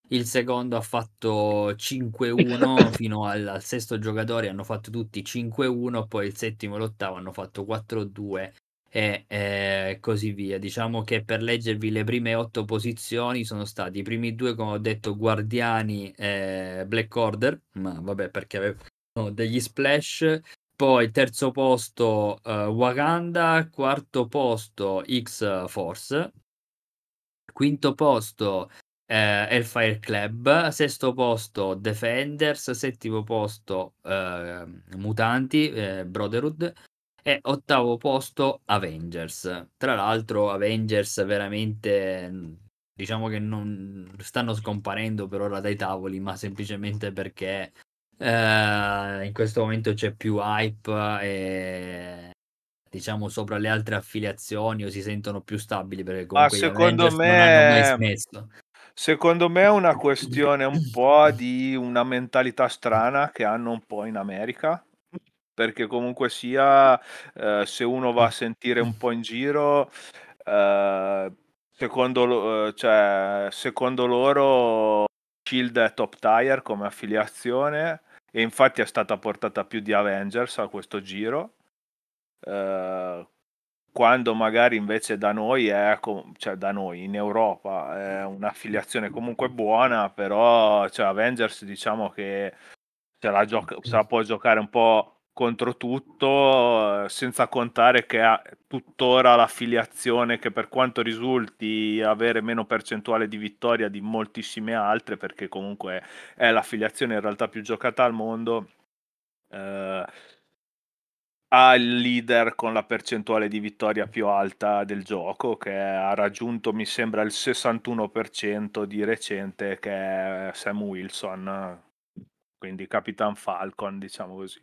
[0.09, 6.27] il secondo ha fatto 5-1 fino al, al sesto giocatore hanno fatto tutti 5-1, poi
[6.27, 8.53] il settimo e l'ottavo hanno fatto 4-2
[8.95, 10.59] e eh, così via.
[10.59, 14.79] Diciamo che per leggervi le prime otto posizioni sono stati i primi due, come ho
[14.79, 20.41] detto, Guardiani e Black Order, ma vabbè perché avevano degli splash.
[20.77, 26.33] Poi terzo posto uh, Wakanda, quarto posto X-Force,
[27.53, 28.71] quinto posto
[29.07, 34.65] eh, Hellfire Club, sesto posto Defenders, settimo posto eh,
[34.97, 36.73] Mutanti, eh, Brotherhood
[37.23, 39.69] e ottavo posto Avengers.
[39.77, 42.59] Tra l'altro Avengers veramente
[42.95, 47.73] diciamo che non stanno scomparendo per ora dai tavoli, ma semplicemente perché
[48.19, 52.32] eh, in questo momento c'è più hype e
[52.93, 58.17] diciamo sopra le altre affiliazioni o si sentono più stabili perché comunque Ma secondo me.
[58.95, 64.05] Secondo me è una questione un po' di una mentalità strana che hanno un po'
[64.05, 64.85] in America,
[65.55, 67.01] perché comunque sia,
[67.33, 69.91] eh, se uno va a sentire un po' in giro,
[70.45, 71.33] eh,
[71.71, 75.07] secondo, eh, cioè, secondo loro
[75.49, 80.69] Shield è top tier come affiliazione e infatti è stata portata più di Avengers a
[80.69, 81.55] questo giro
[82.47, 83.27] eh,
[83.93, 85.99] quando magari invece da noi è,
[86.39, 92.55] cioè da noi in Europa è un'affiliazione comunque buona, però cioè Avengers diciamo che
[93.19, 98.43] se la, gioca- se la può giocare un po' contro tutto, senza contare che ha
[98.67, 105.49] tuttora l'affiliazione che per quanto risulti avere meno percentuale di vittoria di moltissime altre, perché
[105.49, 106.03] comunque
[106.35, 108.71] è l'affiliazione in realtà più giocata al mondo,
[109.51, 110.05] eh,
[111.55, 116.73] ha il leader con la percentuale di vittoria più alta del gioco, che ha raggiunto,
[116.73, 121.83] mi sembra, il 61% di recente, che è Sam Wilson,
[122.57, 124.63] quindi Capitan Falcon, diciamo così.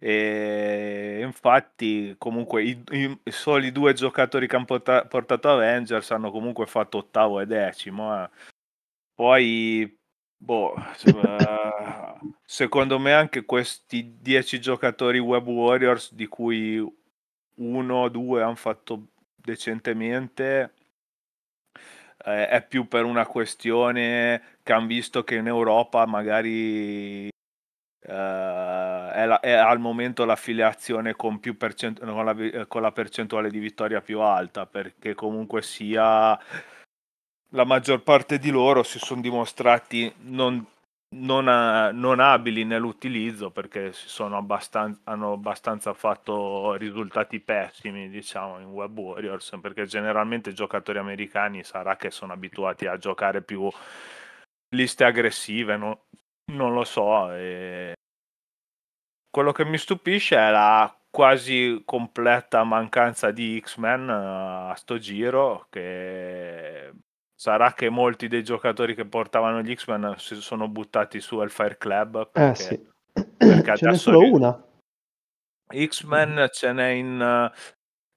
[0.00, 6.98] E infatti, comunque, i, i soli due giocatori che hanno portato Avengers hanno comunque fatto
[6.98, 8.24] ottavo e decimo.
[8.24, 8.28] Eh.
[9.14, 9.98] Poi,
[10.36, 10.74] boh,
[12.44, 16.84] secondo me anche questi dieci giocatori Web Warriors, di cui
[17.56, 20.74] uno o due hanno fatto decentemente,
[22.24, 27.28] eh, è più per una questione che hanno visto che in Europa magari
[28.08, 33.58] Uh, è, la, è, al momento l'affiliazione con, percent- con, la, con, la, percentuale di
[33.58, 36.38] vittoria più alta perché comunque sia
[37.50, 40.64] la maggior parte di loro si sono dimostrati non,
[41.18, 48.98] non, a, non abili nell'utilizzo perché abbastan- hanno abbastanza fatto risultati pessimi diciamo in Web
[48.98, 53.68] Warriors perché generalmente i giocatori americani sarà che sono abituati a giocare più
[54.74, 56.06] liste aggressive no?
[56.52, 57.94] non lo so e
[59.30, 65.66] quello che mi stupisce è la quasi completa mancanza di X-Men uh, a sto giro
[65.70, 66.92] che
[67.38, 72.16] sarà che molti dei giocatori che portavano gli X-Men si sono buttati su Hellfire Club
[72.16, 72.86] eh, perché, eh sì.
[73.36, 74.64] perché ce n'è solo una
[75.68, 77.52] X-Men ce n'è in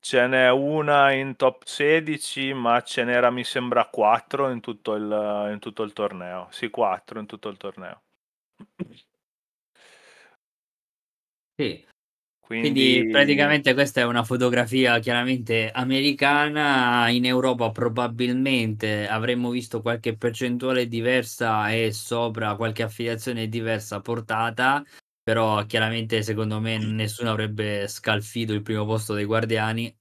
[0.01, 5.49] ce n'è una in top 16 ma ce n'era mi sembra 4 in tutto il,
[5.51, 8.01] in tutto il torneo sì 4 in tutto il torneo
[11.59, 11.85] sì.
[12.49, 12.71] Quindi...
[12.71, 13.11] Quindi...
[13.11, 21.69] praticamente questa è una fotografia chiaramente americana, in Europa probabilmente avremmo visto qualche percentuale diversa
[21.71, 24.83] e sopra qualche affiliazione diversa portata,
[25.21, 29.95] però chiaramente secondo me nessuno avrebbe scalfito il primo posto dei guardiani,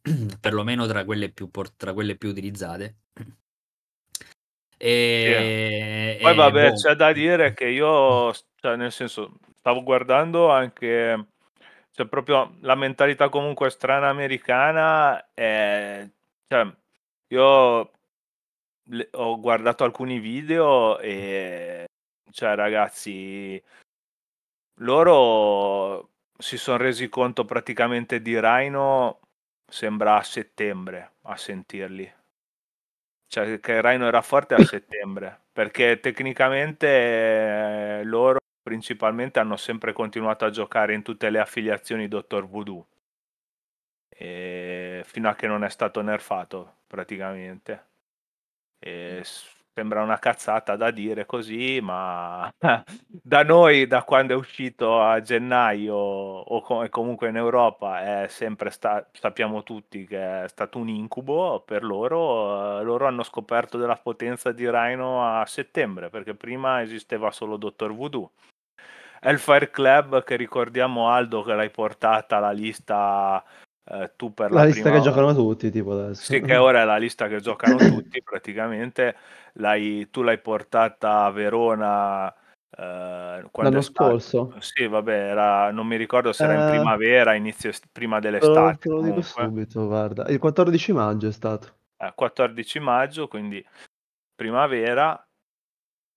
[0.40, 2.96] perlomeno tra quelle più, tra quelle più utilizzate.
[4.78, 6.74] E, Poi vabbè, boh.
[6.76, 11.26] c'è da dire che io, cioè, nel senso, stavo guardando anche,
[11.92, 16.08] cioè proprio la mentalità comunque strana americana, è,
[16.46, 16.72] cioè,
[17.28, 17.90] io
[18.90, 21.86] le, ho guardato alcuni video e,
[22.30, 23.62] cioè ragazzi,
[24.80, 29.20] loro si sono resi conto praticamente di Rhino
[29.70, 32.12] sembra a settembre a sentirli.
[33.26, 38.38] Cioè che Rhino era forte a settembre, perché tecnicamente eh, loro
[38.70, 42.86] principalmente hanno sempre continuato a giocare in tutte le affiliazioni Dottor Voodoo,
[44.08, 47.86] e fino a che non è stato nerfato praticamente.
[48.78, 49.24] E
[49.74, 52.48] sembra una cazzata da dire così, ma
[53.06, 58.70] da noi, da quando è uscito a gennaio o com- comunque in Europa, è sempre
[58.70, 62.82] sta- sappiamo tutti che è stato un incubo per loro.
[62.82, 68.30] loro hanno scoperto della potenza di Rhino a settembre, perché prima esisteva solo Dottor Voodoo.
[69.20, 73.42] Hellfire Club, che ricordiamo Aldo che l'hai portata alla lista
[73.84, 76.22] eh, tu per la, la lista che giocano tutti tipo adesso.
[76.22, 79.16] Sì, che ora è la lista che giocano tutti praticamente.
[79.54, 82.32] L'hai, tu l'hai portata a Verona
[82.76, 84.54] eh, l'anno scorso.
[84.58, 86.70] Sì, vabbè, era, non mi ricordo se era in eh.
[86.70, 88.78] primavera, inizio prima dell'estate.
[88.78, 90.26] Te lo dico subito, guarda.
[90.28, 91.74] Il 14 maggio è stato.
[91.96, 93.64] Eh, 14 maggio, quindi
[94.34, 95.22] primavera.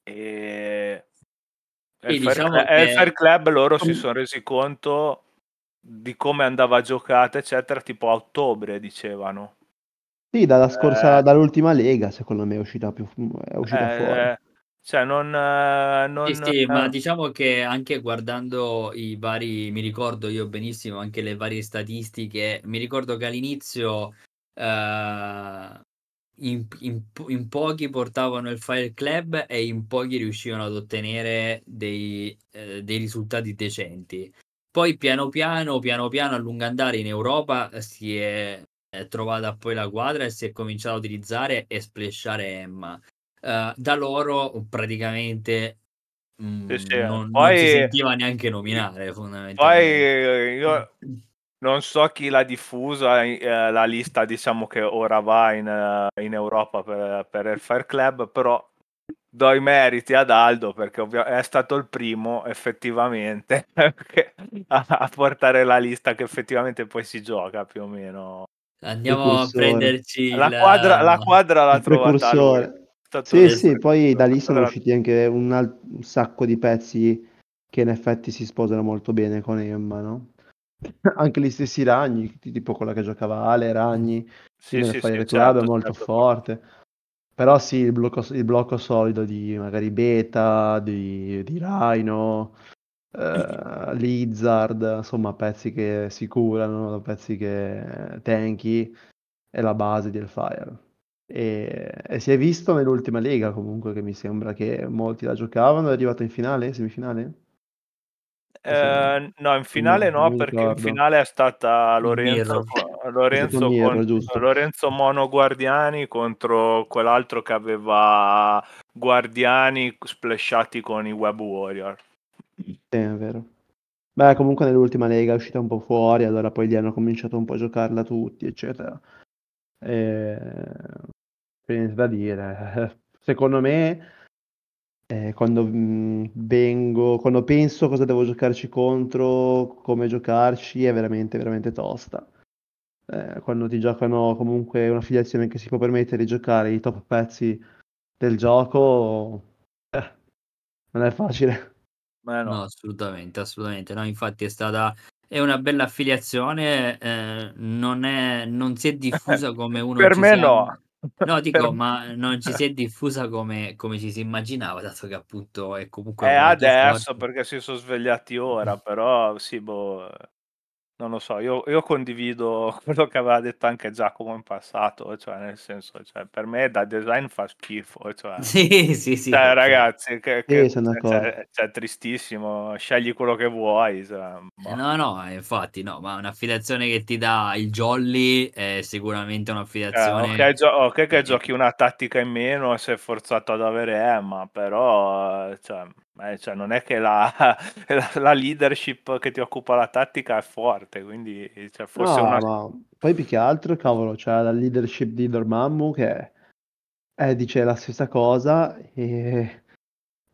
[0.03, 1.07] E...
[2.03, 2.93] E diciamo Fair, che...
[2.93, 5.23] Fair Club loro si sono resi conto
[5.79, 9.55] di come andava giocata, eccetera, tipo a ottobre dicevano.
[10.29, 13.07] Sì, dalla scorsa, eh, dall'ultima lega, secondo me è uscita, più,
[13.43, 14.51] è uscita eh, fuori.
[14.85, 20.47] Cioè, non, non sì, sì, ma diciamo che anche guardando i vari, mi ricordo io
[20.47, 24.13] benissimo anche le varie statistiche, mi ricordo che all'inizio
[24.55, 25.81] uh,
[26.37, 32.35] in, in, in, pochi portavano il Fire Club e in pochi riuscivano ad ottenere dei,
[32.51, 34.33] eh, dei risultati decenti.
[34.71, 39.75] Poi piano piano, piano piano a lungo andare in Europa si è, è trovata poi
[39.75, 42.99] la quadra e si è cominciato a utilizzare e splashare Emma.
[43.41, 45.77] Uh, da loro praticamente
[46.41, 46.97] mh, sì, sì.
[46.97, 49.61] Non, poi, non, si sentiva neanche nominare fondamentalmente.
[49.61, 50.95] Poi io
[51.63, 56.33] non so chi l'ha diffusa eh, la lista diciamo che ora va in, uh, in
[56.33, 58.69] Europa per, per il Fire Club però
[59.29, 63.67] do i meriti ad Aldo perché ovvia- è stato il primo effettivamente
[64.67, 68.43] a, a portare la lista che effettivamente poi si gioca più o meno.
[68.85, 70.57] Andiamo a prenderci la il...
[70.59, 72.81] quadra, la quadra l'ha trovata lui.
[73.23, 77.27] Sì, sì, poi da lì sono usciti anche un, al- un sacco di pezzi
[77.69, 80.32] che in effetti si sposano molto bene con Emma, no?
[81.15, 84.27] Anche gli stessi ragni, tipo quella che giocava Ale, Ragni,
[84.57, 86.03] Sì, nel sì, Fire sì, Club certo, è molto certo.
[86.05, 86.61] forte.
[87.35, 92.55] Però sì, il blocco, il blocco solido di magari Beta, di, di Rhino,
[93.11, 98.93] eh, Lizard, insomma pezzi che si curano, pezzi che tanky,
[99.49, 100.77] è la base di Hellfire.
[101.25, 105.89] E, e si è visto nell'ultima lega comunque che mi sembra che molti la giocavano,
[105.89, 107.33] è arrivato in finale, semifinale?
[108.65, 112.63] Eh, no, in finale no, perché in finale è stata Lorenzo,
[113.11, 114.05] Lorenzo, con-.
[114.35, 121.97] Lorenzo Mono Guardiani contro quell'altro che aveva Guardiani splashati con i Web Warrior.
[122.55, 123.43] Sì, è vero.
[124.13, 127.43] Beh, comunque nell'ultima lega è uscita un po' fuori, allora poi lì hanno cominciato un
[127.43, 128.97] po' a giocarla tutti, eccetera.
[129.79, 130.39] E...
[131.65, 132.99] Niente da dire.
[133.19, 134.22] Secondo me,
[135.07, 141.71] eh, quando mh, vengo, quando penso cosa devo giocarci contro, come giocarci, è veramente, veramente
[141.71, 142.27] tosta.
[143.05, 147.61] Eh, quando ti giocano comunque un'affiliazione che si può permettere di giocare i top pezzi
[148.17, 149.43] del gioco,
[149.89, 150.11] eh,
[150.91, 151.71] non è facile.
[152.21, 152.61] Ma No, no.
[152.63, 153.93] assolutamente, assolutamente.
[153.93, 154.95] No, infatti è stata
[155.27, 160.19] è una bella affiliazione, eh, non è, non si è diffusa come uno per ci
[160.19, 160.79] me no.
[161.23, 164.81] No, Per dico, me- ma non ci si è diffusa come, come ci si immaginava,
[164.81, 167.15] dato che appunto è comunque È molto adesso forte.
[167.15, 170.09] perché si sono svegliati ora, però sì, boh,
[170.97, 175.37] non lo so, io, io condivido quello che aveva detto anche Giacomo in passato, cioè
[175.39, 179.29] nel senso, cioè, per me da design fa schifo, cioè, Sì, sì, sì.
[179.31, 184.37] cioè, ragazzi, che, Sì, che- sono cioè, cioè, cioè, tristissimo, scegli quello che vuoi, cioè,
[184.55, 184.75] boh.
[184.75, 190.35] No, no, eh, infatti no, ma un'affiliazione che ti dà il jolly è sicuramente un'affiliazione
[190.35, 193.97] ok, gio- ok che eh, giochi una tattica in meno e sei forzato ad avere
[193.97, 195.85] Emma, però eh, cioè,
[196.19, 197.33] eh, cioè, non è che la,
[198.15, 202.39] la- leadership che ti occupa la tattica è forte, quindi cioè, fosse No, una...
[202.39, 206.31] ma poi più che altro, cavolo, c'è la leadership di Dormammu che
[207.15, 209.61] eh, dice la stessa cosa e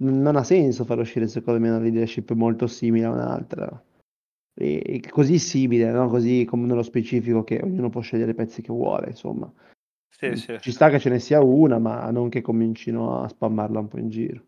[0.02, 3.84] non ha senso far uscire secondo me una leadership molto simile a un'altra.
[4.54, 6.10] E, e così simile, no?
[6.10, 9.52] Così come nello specifico che ognuno può scegliere i pezzi che vuole, insomma.
[10.10, 10.58] Sì, sì.
[10.60, 14.00] Ci sta che ce ne sia una, ma non che comincino a spammarla un po'
[14.00, 14.48] in giro.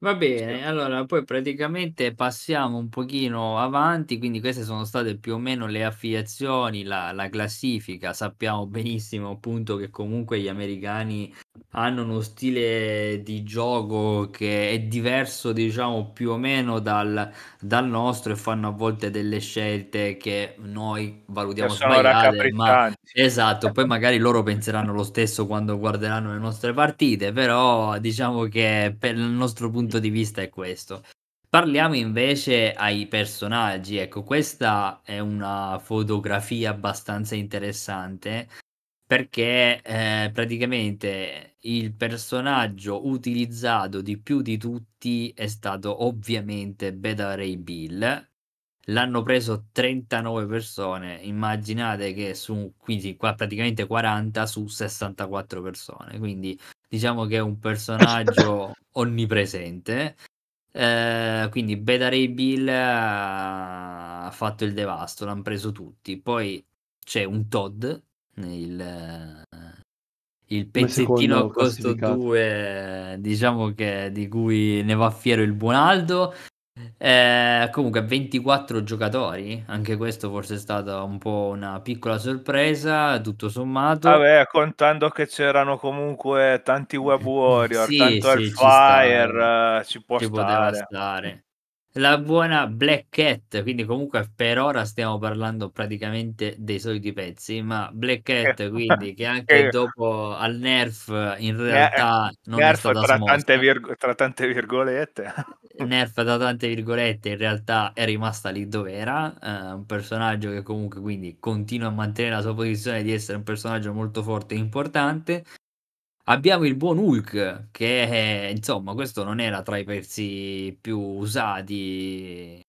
[0.00, 5.38] Va bene, allora poi praticamente passiamo un pochino avanti, quindi queste sono state più o
[5.38, 11.34] meno le affiliazioni, la, la classifica, sappiamo benissimo appunto che comunque gli americani
[11.70, 17.28] hanno uno stile di gioco che è diverso diciamo più o meno dal,
[17.60, 22.80] dal nostro e fanno a volte delle scelte che noi valutiamo Che sbagliate, ma.
[23.10, 28.94] Esatto, poi magari loro penseranno lo stesso quando guarderanno le nostre partite, però diciamo che
[28.98, 31.02] per il nostro punto di vista è questo.
[31.48, 38.48] Parliamo invece ai personaggi, ecco, questa è una fotografia abbastanza interessante
[39.08, 47.56] perché eh, praticamente il personaggio utilizzato di più di tutti è stato ovviamente Beta Ray
[47.56, 48.28] Bill.
[48.88, 56.58] L'hanno preso 39 persone, immaginate che su quindi qua praticamente 40 su 64 persone, quindi
[56.88, 60.16] diciamo che è un personaggio onnipresente.
[60.72, 66.18] Eh, quindi Ray Bill ha fatto il devasto, l'hanno preso tutti.
[66.20, 66.64] Poi
[67.04, 67.84] c'è un Todd,
[68.36, 69.44] il,
[70.46, 72.14] il pezzettino a costo classificato.
[72.14, 76.34] 2, diciamo che di cui ne va fiero il buon Aldo.
[77.00, 83.48] Eh, comunque 24 giocatori, anche questo forse è stata un po' una piccola sorpresa, tutto
[83.48, 84.08] sommato.
[84.08, 89.84] Vabbè, contando che c'erano comunque tanti Web Warrior, Sì, tanto sì, ci sta, Hellfire, eh,
[89.84, 91.44] ci può ci poteva stare.
[91.92, 97.90] La buona Black Cat, quindi comunque per ora stiamo parlando praticamente dei soliti pezzi, ma
[97.92, 101.08] Black Cat quindi che anche che- dopo al nerf
[101.38, 103.32] in Ne- realtà non è Nerf stata tra smossa.
[103.32, 105.34] tante, virg- tra tante virgolette.
[105.86, 110.62] nerf da tante virgolette in realtà è rimasta lì dove era eh, un personaggio che
[110.62, 114.58] comunque quindi continua a mantenere la sua posizione di essere un personaggio molto forte e
[114.58, 115.44] importante
[116.28, 122.60] abbiamo il buon Hulk che è, insomma questo non era tra i pezzi più usati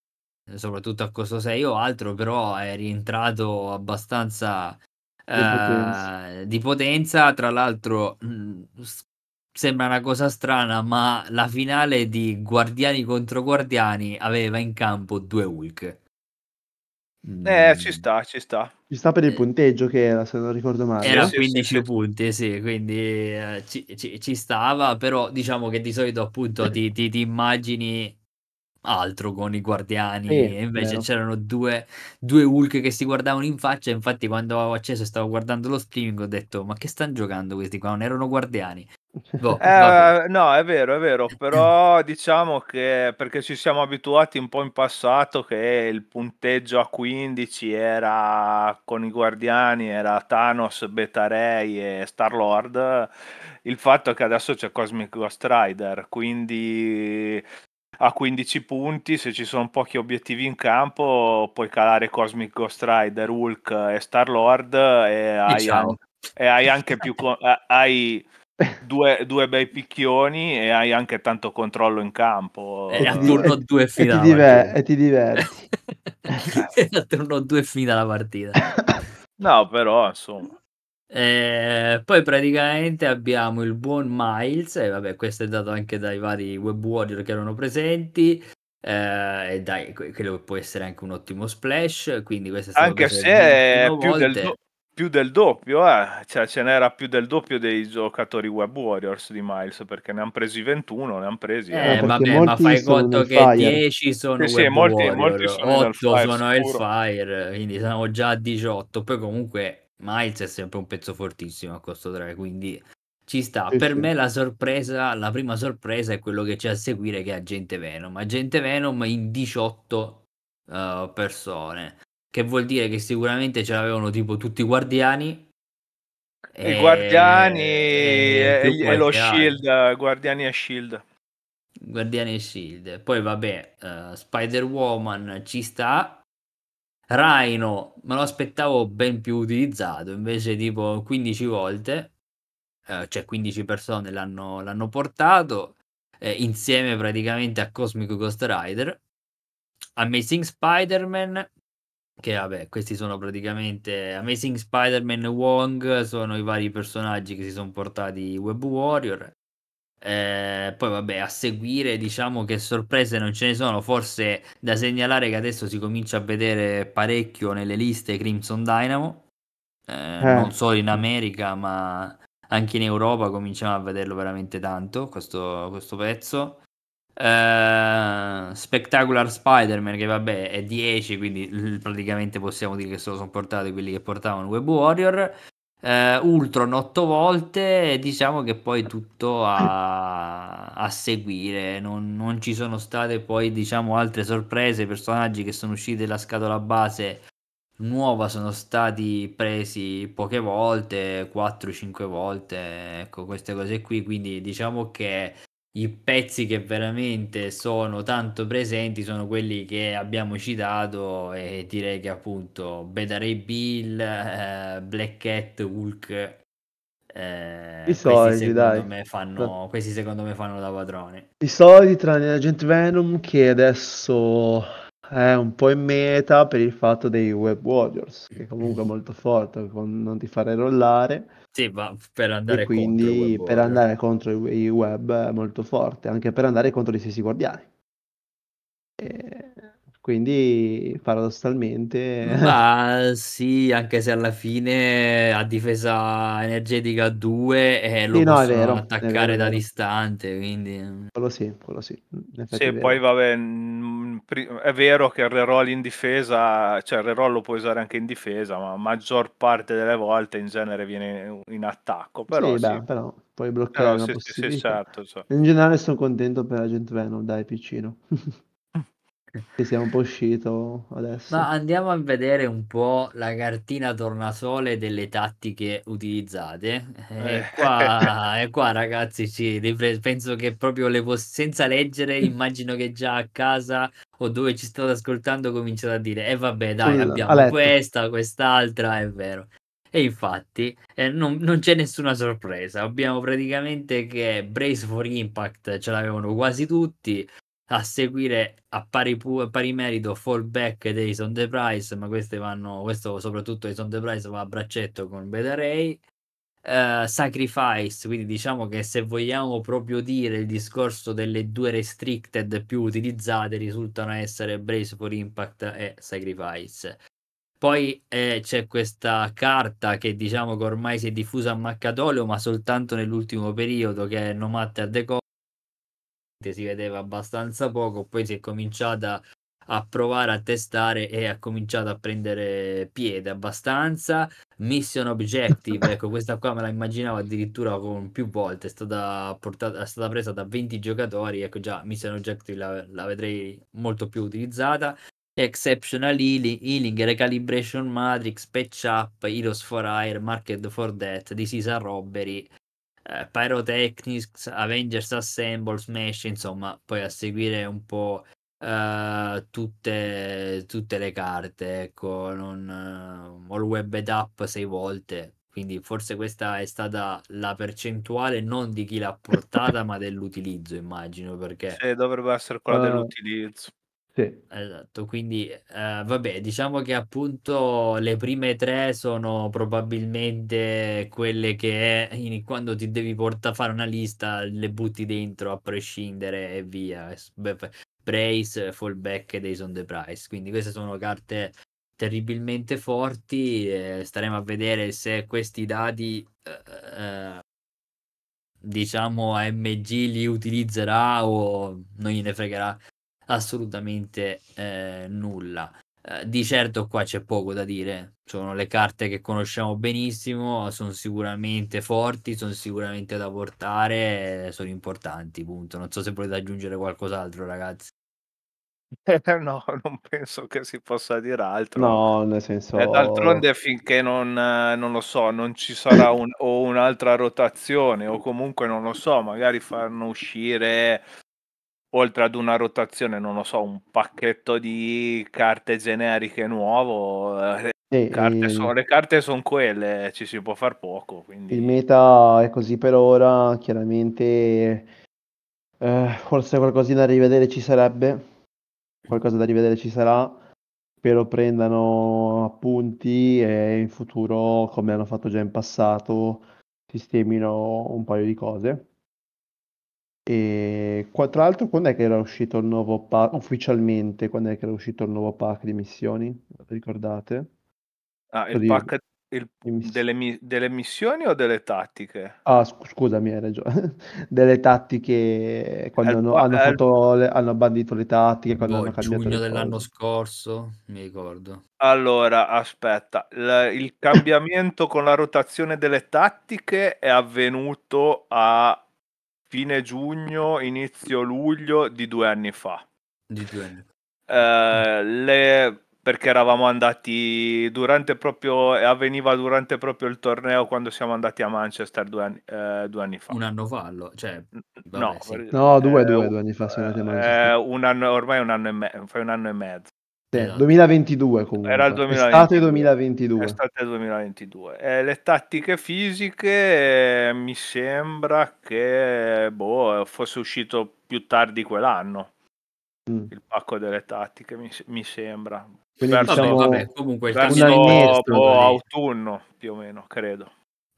[0.56, 4.78] soprattutto a costo 6 o altro però è rientrato abbastanza
[5.32, 6.12] Di potenza.
[6.42, 9.06] eh, di potenza tra l'altro mh, s-
[9.52, 15.44] sembra una cosa strana, ma la finale di Guardiani contro Guardiani aveva in campo due
[15.44, 16.00] Hulk.
[17.44, 18.72] Eh, ci sta, ci sta.
[18.88, 19.34] Ci sta per il Eh.
[19.34, 21.12] punteggio che era, se non ricordo male.
[21.12, 21.82] Era sì, 15 sì, sì.
[21.82, 26.92] punti, sì, quindi eh, ci, ci- ci stava, però diciamo che di solito appunto ti,
[26.92, 28.14] ti- ti immagini
[28.82, 31.00] altro con i guardiani, Sì, e invece vero.
[31.00, 31.88] c'erano due,
[32.20, 35.78] due Hulk che si guardavano in faccia, infatti quando avevo acceso e stavo guardando lo
[35.80, 38.86] streaming ho detto ma che stanno giocando questi qua, non erano guardiani.
[39.12, 40.26] Boh, vabbè.
[40.26, 44.62] Eh, no, è vero, è vero, però diciamo che perché ci siamo abituati un po'
[44.62, 51.80] in passato che il punteggio a 15 era con i Guardiani, era Thanos, Beta Ray
[51.80, 53.10] e Star-Lord,
[53.64, 57.44] il fatto è che adesso c'è Cosmic Ghost Rider, quindi
[58.02, 63.30] a 15 punti, se ci sono pochi obiettivi in campo, puoi calare Cosmic Ghost Rider,
[63.30, 65.90] Hulk e Star-Lord e hai, ciao.
[65.90, 65.96] an-
[66.34, 67.16] e hai anche più...
[67.16, 68.26] co- eh, hai
[68.86, 72.90] due, due bei picchioni e hai anche tanto controllo in campo.
[72.92, 75.68] E E a ti- turno e- 2 e ti diver- e ti diverti.
[76.76, 78.52] E a turno 2 finita la partita.
[79.40, 80.54] No, però insomma.
[81.12, 86.58] Eh, poi praticamente abbiamo il buon Miles, e vabbè, questo è dato anche dai vari
[86.58, 88.44] web warrior che erano presenti.
[88.82, 92.22] eh, e dai, que- credo che può essere anche un ottimo splash.
[92.24, 94.56] Quindi questo è stato Anche se è 21 più del, do-
[95.00, 96.26] più del doppio, eh.
[96.26, 100.32] cioè ce n'era più del doppio dei giocatori Web Warriors di Miles perché ne hanno
[100.32, 101.72] presi 21, ne hanno presi.
[101.72, 102.00] Eh, eh.
[102.02, 103.56] vabbè, ma fai conto che Fire.
[103.56, 106.52] 10 sono Sì, sì, web molti- warrior, molti sono 8 nel Fire, sono.
[106.52, 109.04] Hellfire, quindi siamo già a 18.
[109.06, 112.84] Poi comunque Miles è sempre un pezzo fortissimo a costo 3, quindi
[113.24, 113.70] ci sta.
[113.72, 114.00] Sì, per sì.
[114.00, 117.78] me la sorpresa, la prima sorpresa è quello che c'è a seguire che è Agente
[117.78, 118.18] Venom.
[118.18, 120.24] Agente Venom in 18
[120.70, 121.96] eh, persone,
[122.30, 125.48] che vuol dire che sicuramente ce l'avevano tipo tutti i guardiani.
[126.56, 129.12] I Guardiani e e, e lo.
[129.12, 131.04] Shield, Guardiani e Shield.
[131.80, 133.02] Guardiani e Shield.
[133.02, 136.20] Poi vabbè, eh, Spider-Woman ci sta.
[137.12, 142.12] Rhino me lo aspettavo ben più utilizzato, invece tipo 15 volte,
[142.86, 145.76] eh, cioè 15 persone l'hanno, l'hanno portato
[146.20, 149.02] eh, insieme praticamente a Cosmic Ghost Rider.
[149.96, 151.50] Amazing Spider-Man,
[152.20, 157.52] che vabbè, questi sono praticamente Amazing Spider-Man e Wong, sono i vari personaggi che si
[157.52, 159.32] sono portati Web Warrior.
[160.02, 165.30] Eh, poi vabbè, a seguire diciamo che sorprese non ce ne sono, forse da segnalare
[165.30, 169.26] che adesso si comincia a vedere parecchio nelle liste Crimson Dynamo,
[169.86, 172.18] eh, non solo in America ma
[172.48, 176.62] anche in Europa cominciamo a vederlo veramente tanto questo, questo pezzo.
[177.22, 183.74] Eh, Spectacular Spider-Man che vabbè è 10 quindi l- praticamente possiamo dire che sono portati
[183.74, 185.36] quelli che portavano Web Warrior.
[185.82, 191.80] Eh, Ultron 8 volte e diciamo che poi tutto a, a seguire.
[191.82, 196.60] Non, non ci sono state poi diciamo altre sorprese personaggi che sono usciti dalla scatola
[196.60, 197.22] base
[197.80, 204.04] nuova sono stati presi poche volte 4-5 volte ecco queste cose qui.
[204.04, 205.34] Quindi diciamo che
[205.78, 212.10] i pezzi che veramente sono tanto presenti sono quelli che abbiamo citato e direi che
[212.10, 216.38] appunto Beta Ray Bill, eh, Black Cat, Hulk
[217.12, 218.84] eh, I questi soliti, secondo dai.
[218.84, 224.64] me fanno questi secondo me fanno da padroni I soliti tranne Agent Venom che adesso
[225.10, 229.14] è un po' in meta per il fatto dei Web Warriors, che comunque è molto
[229.14, 233.60] forte, con- non ti fare rollare, sì ma per andare contro quindi Web per Warrior.
[233.60, 237.64] andare contro i, i web è molto forte, anche per andare contro gli stessi guardiani.
[238.98, 239.54] E
[240.10, 248.24] quindi paradossalmente Ma sì, anche se alla fine a difesa energetica 2 eh, lo Sì,
[248.24, 252.02] no, vero, attaccare vero, da distante, quindi quello sì, quello sì,
[252.48, 254.18] Sì, poi vabbè, mm,
[254.64, 258.08] è vero che il reroll in difesa, cioè il reroll lo puoi usare anche in
[258.08, 262.82] difesa, ma maggior parte delle volte in genere viene in attacco, però Sì, sì, beh,
[262.84, 265.24] però puoi bloccare però una sì, sì, certo, cioè.
[265.30, 267.98] In generale sono contento per Agent Venom, dai, piccino.
[269.56, 271.36] Che sia un po' uscito adesso.
[271.36, 276.86] Ma andiamo a vedere un po' la cartina tornasole delle tattiche utilizzate.
[277.10, 277.44] E Eh.
[277.56, 282.92] qua, e qua ragazzi, ci ripre- penso che proprio le pos- senza leggere, immagino che
[282.92, 287.02] già a casa o dove ci state ascoltando cominciate a dire, e vabbè, dai, Sul-
[287.02, 289.48] a abbiamo questa, quest'altra, è vero.
[289.92, 292.84] E infatti eh, non, non c'è nessuna sorpresa.
[292.84, 297.28] Abbiamo praticamente che Brace for Impact ce l'avevano quasi tutti
[297.72, 302.38] a seguire a pari, pu- a pari merito fallback dei on the price ma queste
[302.38, 306.00] vanno questo soprattutto dei on the price va a braccetto con Beta Ray
[306.64, 312.82] uh, Sacrifice, quindi diciamo che se vogliamo proprio dire il discorso delle due restricted più
[312.82, 316.98] utilizzate risultano essere Brace for Impact e Sacrifice.
[317.58, 322.40] Poi eh, c'è questa carta che diciamo che ormai si è diffusa a Maccatolio, ma
[322.40, 325.19] soltanto nell'ultimo periodo, che è No Matter the.
[326.42, 329.22] Si vedeva abbastanza poco, poi si è cominciata
[329.72, 334.30] a provare a testare e ha cominciato a prendere piede abbastanza.
[334.60, 339.82] Mission Objective, ecco, questa qua me la immaginavo addirittura con più volte, è stata, portata,
[339.82, 344.24] è stata presa da 20 giocatori, ecco già Mission Objective la, la vedrei molto più
[344.24, 344.98] utilizzata.
[345.34, 352.48] Exceptional Healing, healing Recalibration Matrix, Patch Up, Heroes for Hire, Market for Death, Disease Robbery,
[353.10, 358.24] eh, Pyrotechnics, Avengers Assemble, Smash, insomma, poi a seguire un po'
[358.60, 362.68] eh, tutte, tutte le carte, ecco, non,
[363.48, 368.72] uh, all web ed up sei volte, quindi forse questa è stata la percentuale non
[368.72, 371.78] di chi l'ha portata, ma dell'utilizzo, immagino, perché...
[371.80, 373.72] Sì, dovrebbe essere quella uh, dell'utilizzo.
[374.12, 374.38] Sì.
[374.50, 375.62] Esatto, quindi eh,
[376.06, 383.14] vabbè, diciamo che appunto le prime tre sono probabilmente quelle che in, quando ti devi
[383.16, 387.14] portare a fare una lista le butti dentro a prescindere e via.
[388.02, 390.28] Brace, Fallback e Days on the Price.
[390.28, 391.54] Quindi queste sono carte
[391.96, 393.70] terribilmente forti.
[393.70, 396.62] Eh, staremo a vedere se questi dati eh,
[396.98, 397.42] eh
[398.62, 402.78] diciamo AMG li utilizzerà o non gliene fregherà
[403.30, 405.72] assolutamente eh, nulla.
[406.02, 410.92] Eh, di certo qua c'è poco da dire, sono le carte che conosciamo benissimo, sono
[410.92, 415.78] sicuramente forti, sono sicuramente da portare, sono importanti, punto.
[415.78, 417.90] Non so se volete aggiungere qualcos'altro, ragazzi.
[419.42, 421.82] no, non penso che si possa dire altro.
[421.82, 422.88] No, nel E senso...
[422.88, 428.68] d'altronde finché non, non lo so, non ci sarà un, o un'altra rotazione o comunque
[428.68, 431.04] non lo so, magari fanno uscire
[431.92, 437.40] oltre ad una rotazione, non lo so, un pacchetto di carte generiche nuovo.
[437.42, 437.72] eh,
[438.10, 442.42] carte e so- le carte sono quelle, ci si può far poco, il quindi meta
[442.44, 444.86] è così per ora, chiaramente
[445.80, 448.26] eh, forse qualcosina da rivedere ci sarebbe,
[449.08, 450.32] qualcosa da rivedere ci sarà,
[450.96, 456.42] spero prendano appunti e in futuro, come hanno fatto già in passato,
[456.86, 458.89] sistemino un paio di cose.
[460.32, 464.30] E qua, tra l'altro, quando è che era uscito il nuovo pack ufficialmente?
[464.30, 466.46] Quando è che era uscito il nuovo pack di missioni?
[466.68, 467.46] Ricordate?
[468.32, 468.98] Ah, il Di- pack
[469.30, 472.34] il- miss- delle, mi- delle missioni o delle tattiche?
[472.44, 473.96] Ah, scu- scusami, hai ragione.
[474.30, 478.92] Delle tattiche quando hanno, pa- hanno fatto le- hanno bandito le tattiche, quando Boh, hanno
[478.92, 479.80] cambiato giugno dell'anno cose.
[479.80, 481.64] scorso, mi ricordo.
[481.82, 488.84] Allora, aspetta, il, il cambiamento con la rotazione delle tattiche è avvenuto a
[489.50, 492.88] fine giugno, inizio luglio di due anni fa.
[493.28, 493.84] Di due anni.
[494.26, 501.14] Eh, le- perché eravamo andati durante proprio, e avveniva durante proprio il torneo quando siamo
[501.14, 503.34] andati a Manchester due anni, eh, due anni fa.
[503.34, 504.42] Un anno fa, allo- cioè,
[504.86, 505.48] vabbè, No, sì.
[505.52, 507.58] No, due, eh, due, due anni fa siamo andati a eh, Manchester.
[507.58, 509.92] un anno, ormai un anno e mezzo, fai un anno e mezzo.
[510.32, 510.58] Sì, Esatto.
[510.58, 511.72] 2022 comunque.
[511.74, 513.40] Era il Estate 2022.
[513.40, 513.46] 2022.
[513.46, 514.78] Estate 2022.
[514.78, 522.34] Eh, le tattiche fisiche eh, mi sembra che boh, fosse uscito più tardi quell'anno
[523.10, 523.26] Mm.
[523.32, 525.68] il pacco delle tattiche, mi, mi sembra.
[525.98, 528.60] Quindi Verso, Vabbè, diciamo vabbè, comunque il verso boh, cambiamento...
[528.60, 530.52] autunno più o meno, credo.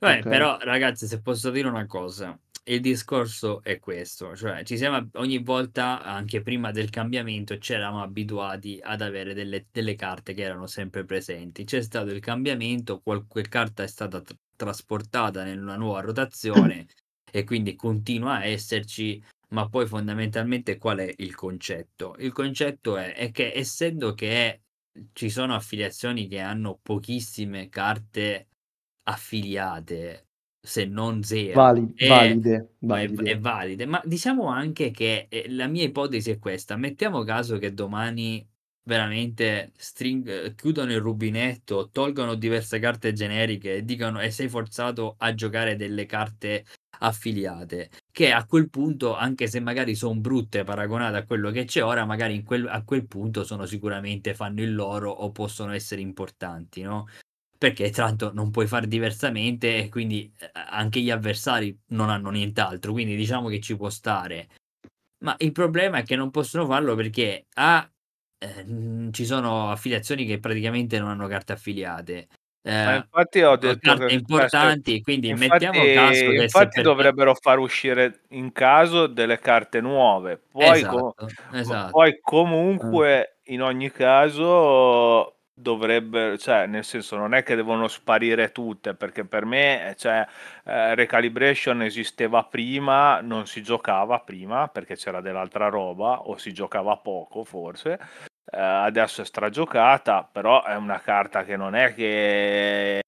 [0.03, 0.25] Vabbè, Ok.
[0.25, 5.37] però ragazzi, se posso dire una cosa, il discorso è questo, cioè ci siamo ogni
[5.43, 10.65] volta, anche prima del cambiamento, ci eravamo abituati ad avere delle, delle carte che erano
[10.65, 11.65] sempre presenti.
[11.65, 16.87] C'è stato il cambiamento, qualche carta è stata tr- trasportata in una nuova rotazione
[17.31, 22.15] e quindi continua a esserci, ma poi fondamentalmente qual è il concetto?
[22.17, 24.61] Il concetto è, è che essendo che
[25.13, 28.47] ci sono affiliazioni che hanno pochissime carte
[29.03, 30.27] affiliate,
[30.59, 33.31] se non zero, Vali- e- valide, ma è, valide.
[33.31, 33.85] è valide.
[33.85, 38.45] Ma diciamo anche che eh, la mia ipotesi è questa: mettiamo caso che domani
[38.83, 45.33] veramente string- chiudono il rubinetto, tolgono diverse carte generiche e dicono e sei forzato a
[45.35, 46.65] giocare delle carte
[47.03, 51.83] affiliate che a quel punto anche se magari sono brutte paragonate a quello che c'è
[51.83, 56.01] ora magari in quel- a quel punto sono sicuramente fanno il loro o possono essere
[56.01, 57.07] importanti no
[57.61, 62.91] perché tanto non puoi fare diversamente e quindi eh, anche gli avversari non hanno nient'altro
[62.91, 64.47] quindi diciamo che ci può stare
[65.19, 67.87] ma il problema è che non possono farlo perché A,
[68.39, 72.29] eh, ci sono affiliazioni che praticamente non hanno carte affiliate
[72.63, 77.59] eh, infatti ho detto carte importanti, quindi infatti, mettiamo caso che infatti per dovrebbero far
[77.59, 80.39] uscire in caso delle carte nuove.
[80.51, 81.15] Poi, esatto,
[81.53, 81.89] esatto.
[81.89, 88.95] poi comunque in ogni caso dovrebbero, cioè nel senso non è che devono sparire tutte
[88.95, 90.25] perché per me cioè,
[90.65, 96.97] eh, Recalibration esisteva prima, non si giocava prima perché c'era dell'altra roba o si giocava
[96.97, 97.99] poco forse
[98.53, 103.01] eh, adesso è stragiocata, però è una carta che non è che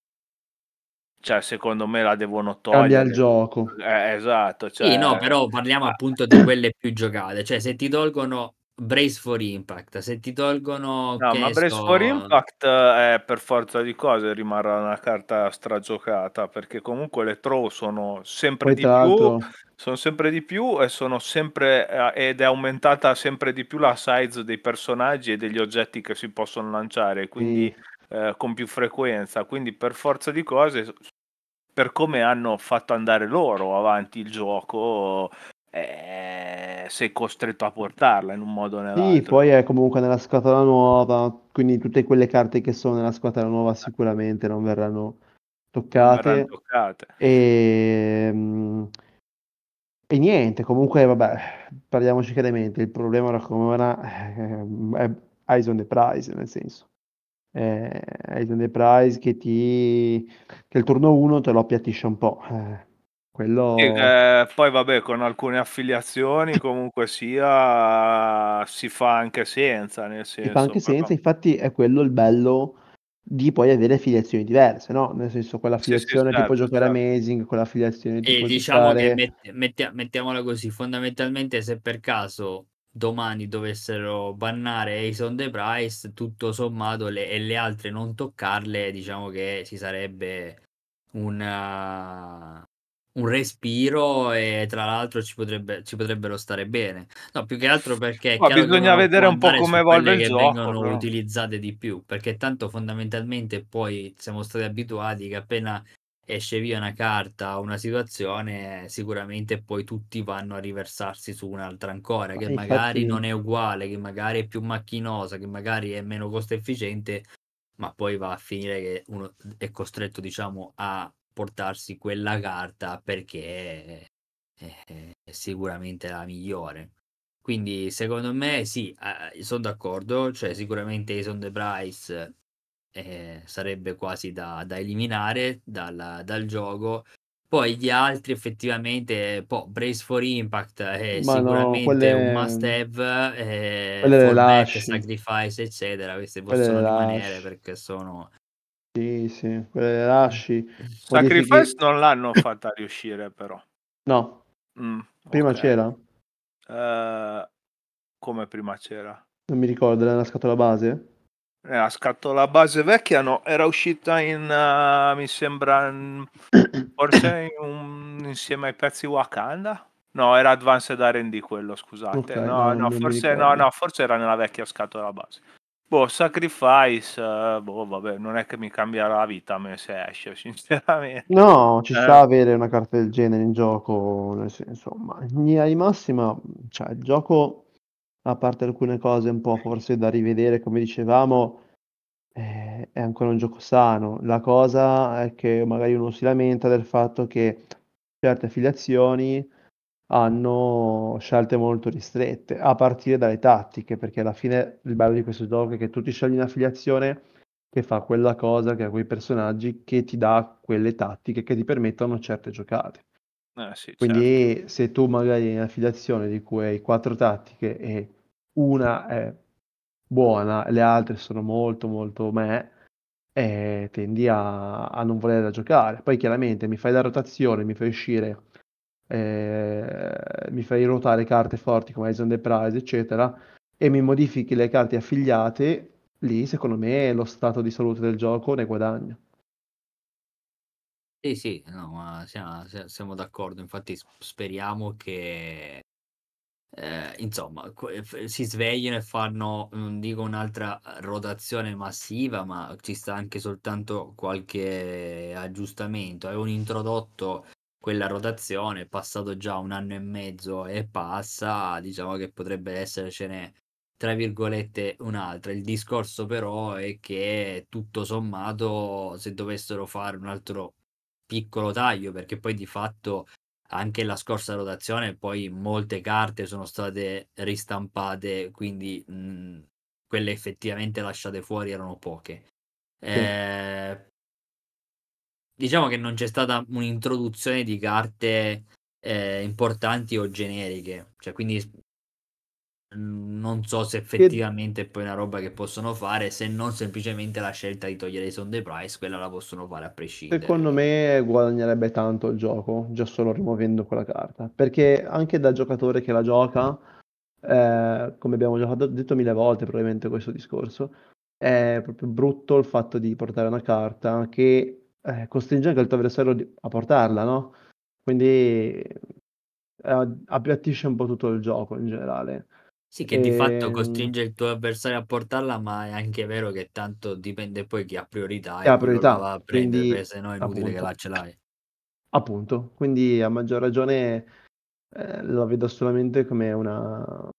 [1.19, 2.81] cioè secondo me la devono togliere.
[2.81, 3.73] Cambia il gioco.
[3.77, 4.69] Eh, esatto.
[4.69, 4.91] Cioè...
[4.91, 5.91] Sì, no, però parliamo ah.
[5.91, 7.43] appunto di quelle più giocate.
[7.43, 11.15] Cioè, se ti tolgono Brace for Impact, se ti tolgono...
[11.17, 11.85] No, ma Brace so...
[11.85, 17.69] for Impact è per forza di cose rimarrà una carta stragiocata, perché comunque le throw
[17.69, 22.43] sono sempre Poi, di più, sono sempre di più e sono sempre eh, ed è
[22.43, 27.27] aumentata sempre di più la size dei personaggi e degli oggetti che si possono lanciare,
[27.27, 28.15] quindi sì.
[28.15, 30.93] eh, con più frequenza, quindi per forza di cose
[31.73, 35.31] per come hanno fatto andare loro avanti il gioco
[35.75, 39.11] eh, sei costretto a portarla in un modo o nell'altro.
[39.11, 43.47] Sì, poi è comunque nella scatola nuova, quindi tutte quelle carte che sono nella scatola
[43.47, 45.17] nuova sicuramente non verranno
[45.71, 46.27] toccate.
[46.27, 47.07] Non verranno toccate.
[47.17, 48.83] E, mm,
[50.05, 51.35] e niente, comunque vabbè,
[51.89, 54.67] parliamoci chiaramente, il problema ora come ora eh,
[54.97, 55.11] è
[55.45, 56.85] Eyes on the Prize, nel senso.
[57.51, 60.31] Eh, Eyes on the Prize che ti
[60.67, 62.43] che il turno 1 te lo appiattisce un po'.
[62.47, 62.91] Eh,
[63.33, 63.75] quello...
[63.79, 70.49] Sì, eh, poi vabbè, con alcune affiliazioni comunque sia si fa anche senza, nel senso.
[70.49, 70.97] Si fa anche però...
[70.97, 72.77] senza, infatti è quello il bello
[73.25, 75.11] di poi avere affiliazioni diverse, no?
[75.13, 76.99] Nel senso, quell'affiliazione sì, sì, tipo certo, giocare certo.
[76.99, 79.15] Amazing, quell'affiliazione tipo E diciamo giocare...
[79.15, 85.49] che met- metti- mettiamola così, fondamentalmente se per caso domani dovessero bannare Ace on the
[85.49, 90.61] Price, tutto sommato le, e le altre non toccarle, diciamo che ci sarebbe
[91.13, 92.63] una,
[93.15, 97.07] un respiro e tra l'altro ci, potrebbe, ci potrebbero stare bene.
[97.33, 100.43] No, più che altro perché Ma bisogna vedere un po' come evolve il che gioco,
[100.43, 100.95] vengono però.
[100.95, 105.83] utilizzate di più, perché tanto fondamentalmente poi siamo stati abituati che appena
[106.25, 111.91] esce via una carta o una situazione, sicuramente poi tutti vanno a riversarsi su un'altra
[111.91, 115.91] ancora, Ma che infatti- magari non è uguale, che magari è più macchinosa, che magari
[115.91, 117.23] è meno costo efficiente,
[117.75, 124.09] ma poi va a finire che uno è costretto, diciamo, a portarsi quella carta perché
[124.57, 126.91] è, sicuramente la migliore.
[127.41, 128.95] Quindi secondo me sì,
[129.35, 132.35] eh, sono d'accordo, cioè sicuramente Ace on the Price
[132.93, 137.05] eh, sarebbe quasi da, da eliminare dal, dal, gioco.
[137.45, 142.13] Poi gli altri effettivamente, po' Brace for Impact è Ma sicuramente no, quelle...
[142.13, 144.79] un must have, eh, lasci.
[144.79, 148.29] Sacrifice eccetera, queste possono rimanere perché sono...
[148.95, 150.63] Sì, sì, quelle le lasci.
[150.99, 153.59] Sacrifice Modifichi- non l'hanno fatta riuscire però.
[154.03, 154.41] No,
[154.79, 155.55] Mm, prima ok.
[155.59, 155.95] c'era?
[156.67, 157.49] Eh,
[158.19, 159.23] come prima c'era?
[159.47, 161.07] Non mi ricordo, era nella scatola base?
[161.61, 166.23] Nella scatola base vecchia no, era uscita in, uh, mi sembra, in-
[166.95, 169.87] forse in un- insieme ai pezzi Wakanda?
[170.11, 172.17] No, era Advanced R&D quello, scusate.
[172.17, 175.41] Ok, no, no, forse, no, no, forse era nella vecchia scatola base.
[175.93, 180.05] Boh, Sacrifice, eh, boh, vabbè, non è che mi cambia la vita a me se
[180.05, 181.27] esce, sinceramente.
[181.35, 182.01] No, ci Eh.
[182.01, 186.37] sta avere una carta del genere in gioco, nel senso, ma in linea di massima,
[186.69, 187.65] cioè, il gioco,
[188.23, 191.59] a parte alcune cose un po' forse da rivedere, come dicevamo,
[192.33, 194.19] eh, è ancora un gioco sano.
[194.23, 197.65] La cosa è che magari uno si lamenta del fatto che
[198.19, 199.47] certe affiliazioni
[200.07, 205.47] hanno scelte molto ristrette, a partire dalle tattiche, perché alla fine il bello di questo
[205.47, 207.21] gioco è che tu ti scegli un'affiliazione
[207.69, 211.63] che fa quella cosa, che ha quei personaggi, che ti dà quelle tattiche che ti
[211.63, 213.01] permettono certe giocate.
[213.55, 213.97] Eh, sì, certo.
[213.97, 218.09] Quindi se tu magari hai un'affiliazione di cui hai quattro tattiche e
[218.53, 219.33] una è
[220.07, 222.71] buona, le altre sono molto molto me,
[223.33, 226.01] eh, tendi a, a non volerla giocare.
[226.03, 228.43] Poi chiaramente mi fai la rotazione, mi fai uscire,
[229.07, 230.15] eh,
[230.51, 233.35] mi fai ruotare carte forti come the Prize, eccetera,
[233.77, 238.53] e mi modifichi le carte affiliate, lì secondo me lo stato di salute del gioco
[238.55, 239.17] ne guadagna.
[241.25, 245.79] Sì, sì, no, siamo, siamo d'accordo, infatti speriamo che
[246.75, 247.71] eh, insomma
[248.25, 255.33] si svegliano e fanno, non dico un'altra rotazione massiva, ma ci sta anche soltanto qualche
[255.35, 256.27] aggiustamento.
[256.27, 257.45] Avevano introdotto
[257.83, 263.53] quella rotazione, è passato già un anno e mezzo e passa, diciamo che potrebbe essercene
[263.97, 265.51] tra virgolette un'altra.
[265.51, 270.75] Il discorso però è che tutto sommato se dovessero fare un altro
[271.25, 273.27] piccolo taglio, perché poi di fatto
[273.71, 279.59] anche la scorsa rotazione poi molte carte sono state ristampate, quindi mh,
[280.07, 282.45] quelle effettivamente lasciate fuori erano poche.
[282.99, 284.12] Eh,
[285.55, 288.63] diciamo che non c'è stata un'introduzione di carte
[288.99, 291.81] eh, importanti o generiche, cioè quindi
[292.95, 297.49] non so se effettivamente è poi una roba che possono fare, se non semplicemente la
[297.49, 300.41] scelta di togliere i Sunday Price, quella la possono fare a prescindere.
[300.41, 306.01] Secondo me guadagnerebbe tanto il gioco, già solo rimuovendo quella carta, perché anche da giocatore
[306.01, 306.77] che la gioca,
[307.41, 310.93] eh, come abbiamo già detto mille volte probabilmente questo discorso,
[311.35, 315.97] è proprio brutto il fatto di portare una carta che eh, costringe anche il tuo
[315.97, 317.53] avversario a portarla, no?
[318.01, 318.81] Quindi
[319.85, 322.47] eh, appiattisce un po' tutto il gioco in generale.
[322.87, 323.19] Sì, che e...
[323.19, 327.15] di fatto ehm costringe il tuo avversario a portarla, ma è anche vero che tanto
[327.15, 330.37] dipende poi chi ha priorità e, ha priorità, va a prendere, quindi, se no è
[330.37, 331.37] inutile appunto, che la ce l'hai.
[332.09, 334.25] Appunto, quindi a maggior ragione
[334.95, 337.29] eh, la vedo solamente come una,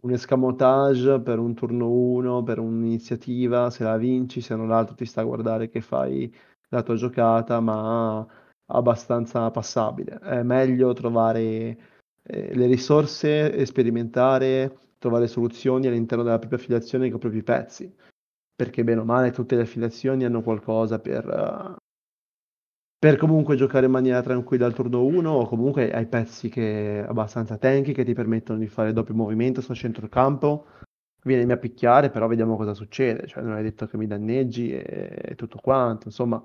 [0.00, 5.04] un escamotage per un turno 1, per un'iniziativa, se la vinci, se non l'altro ti
[5.04, 6.34] sta a guardare che fai
[6.76, 8.26] la tua giocata, ma
[8.66, 10.18] abbastanza passabile.
[10.18, 11.40] È meglio trovare
[12.22, 17.94] eh, le risorse sperimentare trovare soluzioni all'interno della propria affiliazione con i propri pezzi,
[18.54, 21.76] perché bene o male tutte le affiliazioni hanno qualcosa per, uh,
[22.98, 27.58] per comunque giocare in maniera tranquilla al turno 1 o comunque hai pezzi che abbastanza
[27.58, 30.66] tanky che ti permettono di fare doppio movimento sul centrocampo,
[31.24, 35.18] vieni a picchiare, però vediamo cosa succede, cioè non hai detto che mi danneggi e,
[35.22, 36.42] e tutto quanto, insomma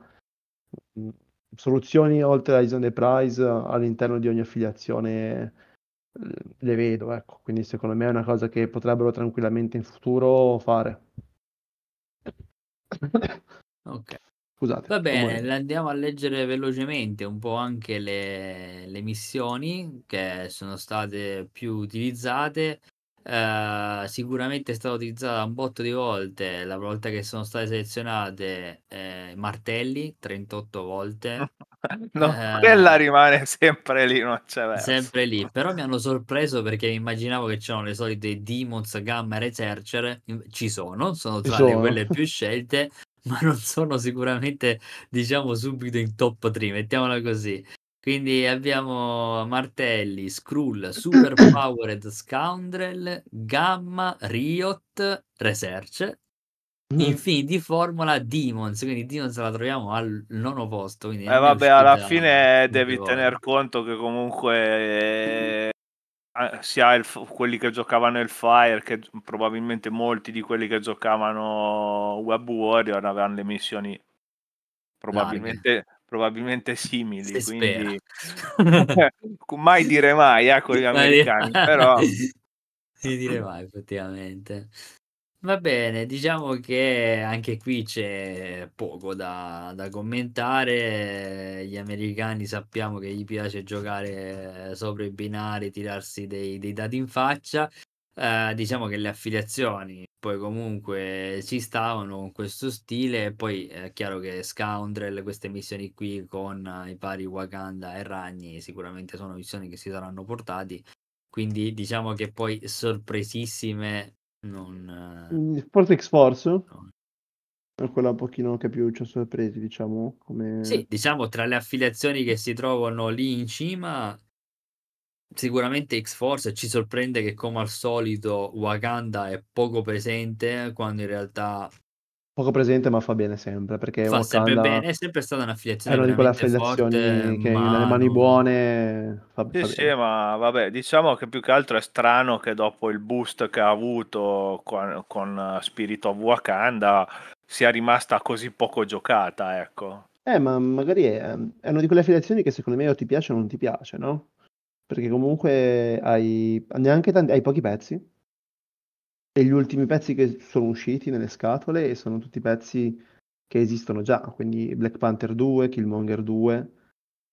[0.99, 1.09] mm,
[1.55, 5.53] soluzioni oltre ai zone prize all'interno di ogni affiliazione
[6.11, 7.39] le vedo, ecco.
[7.43, 11.01] Quindi secondo me è una cosa che potrebbero tranquillamente in futuro fare.
[13.83, 14.19] Ok.
[14.59, 14.87] Scusate.
[14.89, 21.47] Va bene, andiamo a leggere velocemente un po' anche le, le missioni che sono state
[21.49, 22.81] più utilizzate.
[23.29, 28.85] Uh, sicuramente è stata utilizzata un botto di volte la volta che sono state selezionate
[28.87, 31.51] eh, martelli 38 volte.
[32.11, 34.83] No, uh, quella rimane sempre lì non c'è verso.
[34.83, 39.39] sempre lì però mi hanno sorpreso perché immaginavo che c'erano le solite demons gamma e
[39.39, 42.91] researcher ci sono sono tra le quelle più scelte
[43.31, 47.65] ma non sono sicuramente diciamo subito in top 3 mettiamola così
[48.09, 56.17] quindi abbiamo Martelli, Skrull, Super Powered Scoundrel, Gamma, Riot, Research,
[56.91, 56.99] mm.
[57.01, 58.79] Infinity Formula, Demons.
[58.81, 61.11] Quindi Demons la troviamo al nono posto.
[61.11, 65.71] eh vabbè, alla fine devi tener conto che comunque eh,
[66.61, 72.49] sia il, quelli che giocavano il Fire che probabilmente molti di quelli che giocavano Web
[72.49, 74.01] Warrior avevano le missioni
[74.97, 77.97] probabilmente Larghe probabilmente simili, Si quindi
[79.55, 82.01] mai dire mai eh, con gli americani, però
[82.93, 84.69] si dire mai effettivamente.
[85.41, 91.65] Va bene, diciamo che anche qui c'è poco da, da commentare.
[91.65, 97.07] Gli americani sappiamo che gli piace giocare sopra i binari, tirarsi dei, dei dati in
[97.07, 97.71] faccia.
[98.21, 103.93] Eh, diciamo che le affiliazioni poi comunque ci stavano con questo stile e poi è
[103.93, 109.69] chiaro che Scoundrel, queste missioni qui con i pari Wakanda e Ragni sicuramente sono missioni
[109.69, 110.83] che si saranno portati,
[111.29, 114.15] quindi diciamo che poi sorpresissime
[114.47, 115.29] non...
[115.33, 116.49] Mm, forse X-Force?
[116.49, 116.89] No.
[117.73, 120.17] È quella un pochino che più ci ha sorpresi, diciamo.
[120.17, 120.65] Come...
[120.65, 124.17] Sì, diciamo tra le affiliazioni che si trovano lì in cima
[125.33, 131.69] Sicuramente X-Force ci sorprende che come al solito Wakanda è poco presente quando in realtà
[132.39, 135.99] poco presente ma fa bene sempre perché fa sempre bene, è sempre stata un'affiliazione è
[135.99, 140.37] una di quelle affiliazioni forte, che ma nelle mani buone fa, sì, fa sì, ma
[140.37, 144.61] vabbè diciamo che più che altro è strano che dopo il boost che ha avuto
[144.63, 147.05] con, con Spirit of Wakanda
[147.45, 152.41] sia rimasta così poco giocata ecco eh ma magari è, è una di quelle affiliazioni
[152.41, 154.27] che secondo me o ti piace o non ti piace no?
[154.89, 158.11] Perché comunque hai neanche tanti, hai pochi pezzi.
[159.31, 162.99] E gli ultimi pezzi che sono usciti nelle scatole sono tutti pezzi
[163.45, 166.71] che esistono già, quindi Black Panther 2, Killmonger 2.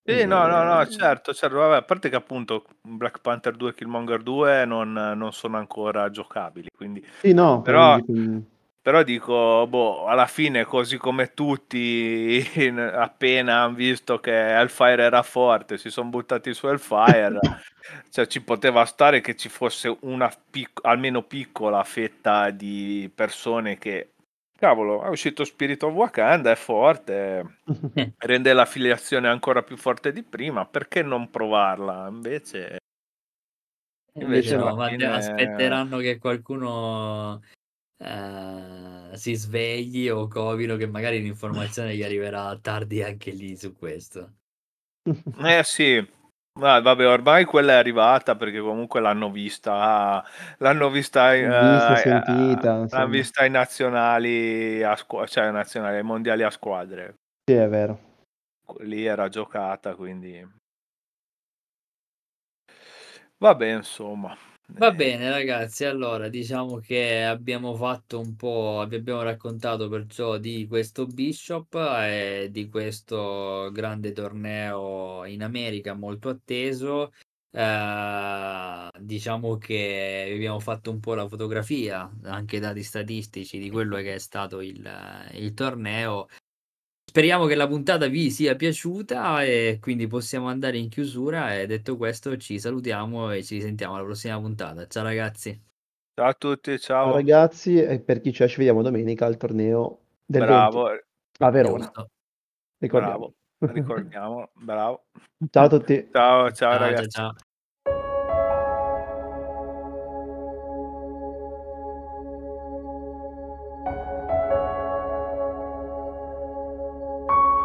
[0.05, 0.27] Sì, e...
[0.27, 4.23] no, no, no, certo, certo, vabbè, a parte che appunto Black Panther 2 e Killmonger
[4.23, 7.03] 2 non, non sono ancora giocabili, quindi...
[7.21, 7.99] Sì, no, però...
[8.01, 8.55] Quindi
[8.87, 12.41] però dico, boh, alla fine così come tutti
[12.95, 17.41] appena hanno visto che Hellfire era forte, si sono buttati su Hellfire,
[18.11, 24.13] cioè ci poteva stare che ci fosse una pic- almeno piccola fetta di persone che
[24.57, 27.59] cavolo, è uscito Spirit of Wakanda, è forte,
[28.19, 32.07] rende l'affiliazione ancora più forte di prima, perché non provarla?
[32.09, 32.79] Invece
[34.19, 35.07] Invece, Invece no, fine...
[35.07, 37.43] aspetteranno che qualcuno
[37.99, 44.35] uh, si svegli o covino che magari l'informazione gli arriverà tardi anche lì su questo.
[45.39, 46.05] Eh sì,
[46.59, 50.25] Ah, vabbè, ormai quella è arrivata perché comunque l'hanno vista,
[50.57, 56.45] l'hanno vista, vista uh, sentita, l'hanno vista ai nazionali, a squ- cioè nazionali, ai mondiali
[56.45, 57.17] a squadre.
[57.45, 58.01] Sì, è vero.
[58.79, 60.43] Lì era giocata, quindi
[63.39, 64.35] Vabbè, insomma.
[64.69, 70.67] Va bene ragazzi, allora diciamo che abbiamo fatto un po', vi abbiamo raccontato perciò di
[70.67, 77.13] questo Bishop e di questo grande torneo in America molto atteso.
[77.51, 83.97] Eh, diciamo che vi abbiamo fatto un po' la fotografia, anche dati statistici di quello
[83.97, 84.85] che è stato il,
[85.35, 86.27] il torneo
[87.17, 91.97] Speriamo che la puntata vi sia piaciuta e quindi possiamo andare in chiusura e detto
[91.97, 94.87] questo ci salutiamo e ci sentiamo alla prossima puntata.
[94.87, 95.59] Ciao ragazzi.
[96.15, 97.07] Ciao a tutti, ciao.
[97.07, 100.89] ciao ragazzi e per chi c'è ci vediamo domenica al torneo del Bravo.
[101.39, 101.91] a Verona.
[102.77, 103.33] Ricordiamo.
[103.57, 105.05] Bravo, ricordiamo, bravo.
[105.49, 106.09] Ciao a tutti.
[106.13, 107.09] Ciao, ciao, ciao ragazzi.
[107.09, 107.46] Ciao, ciao.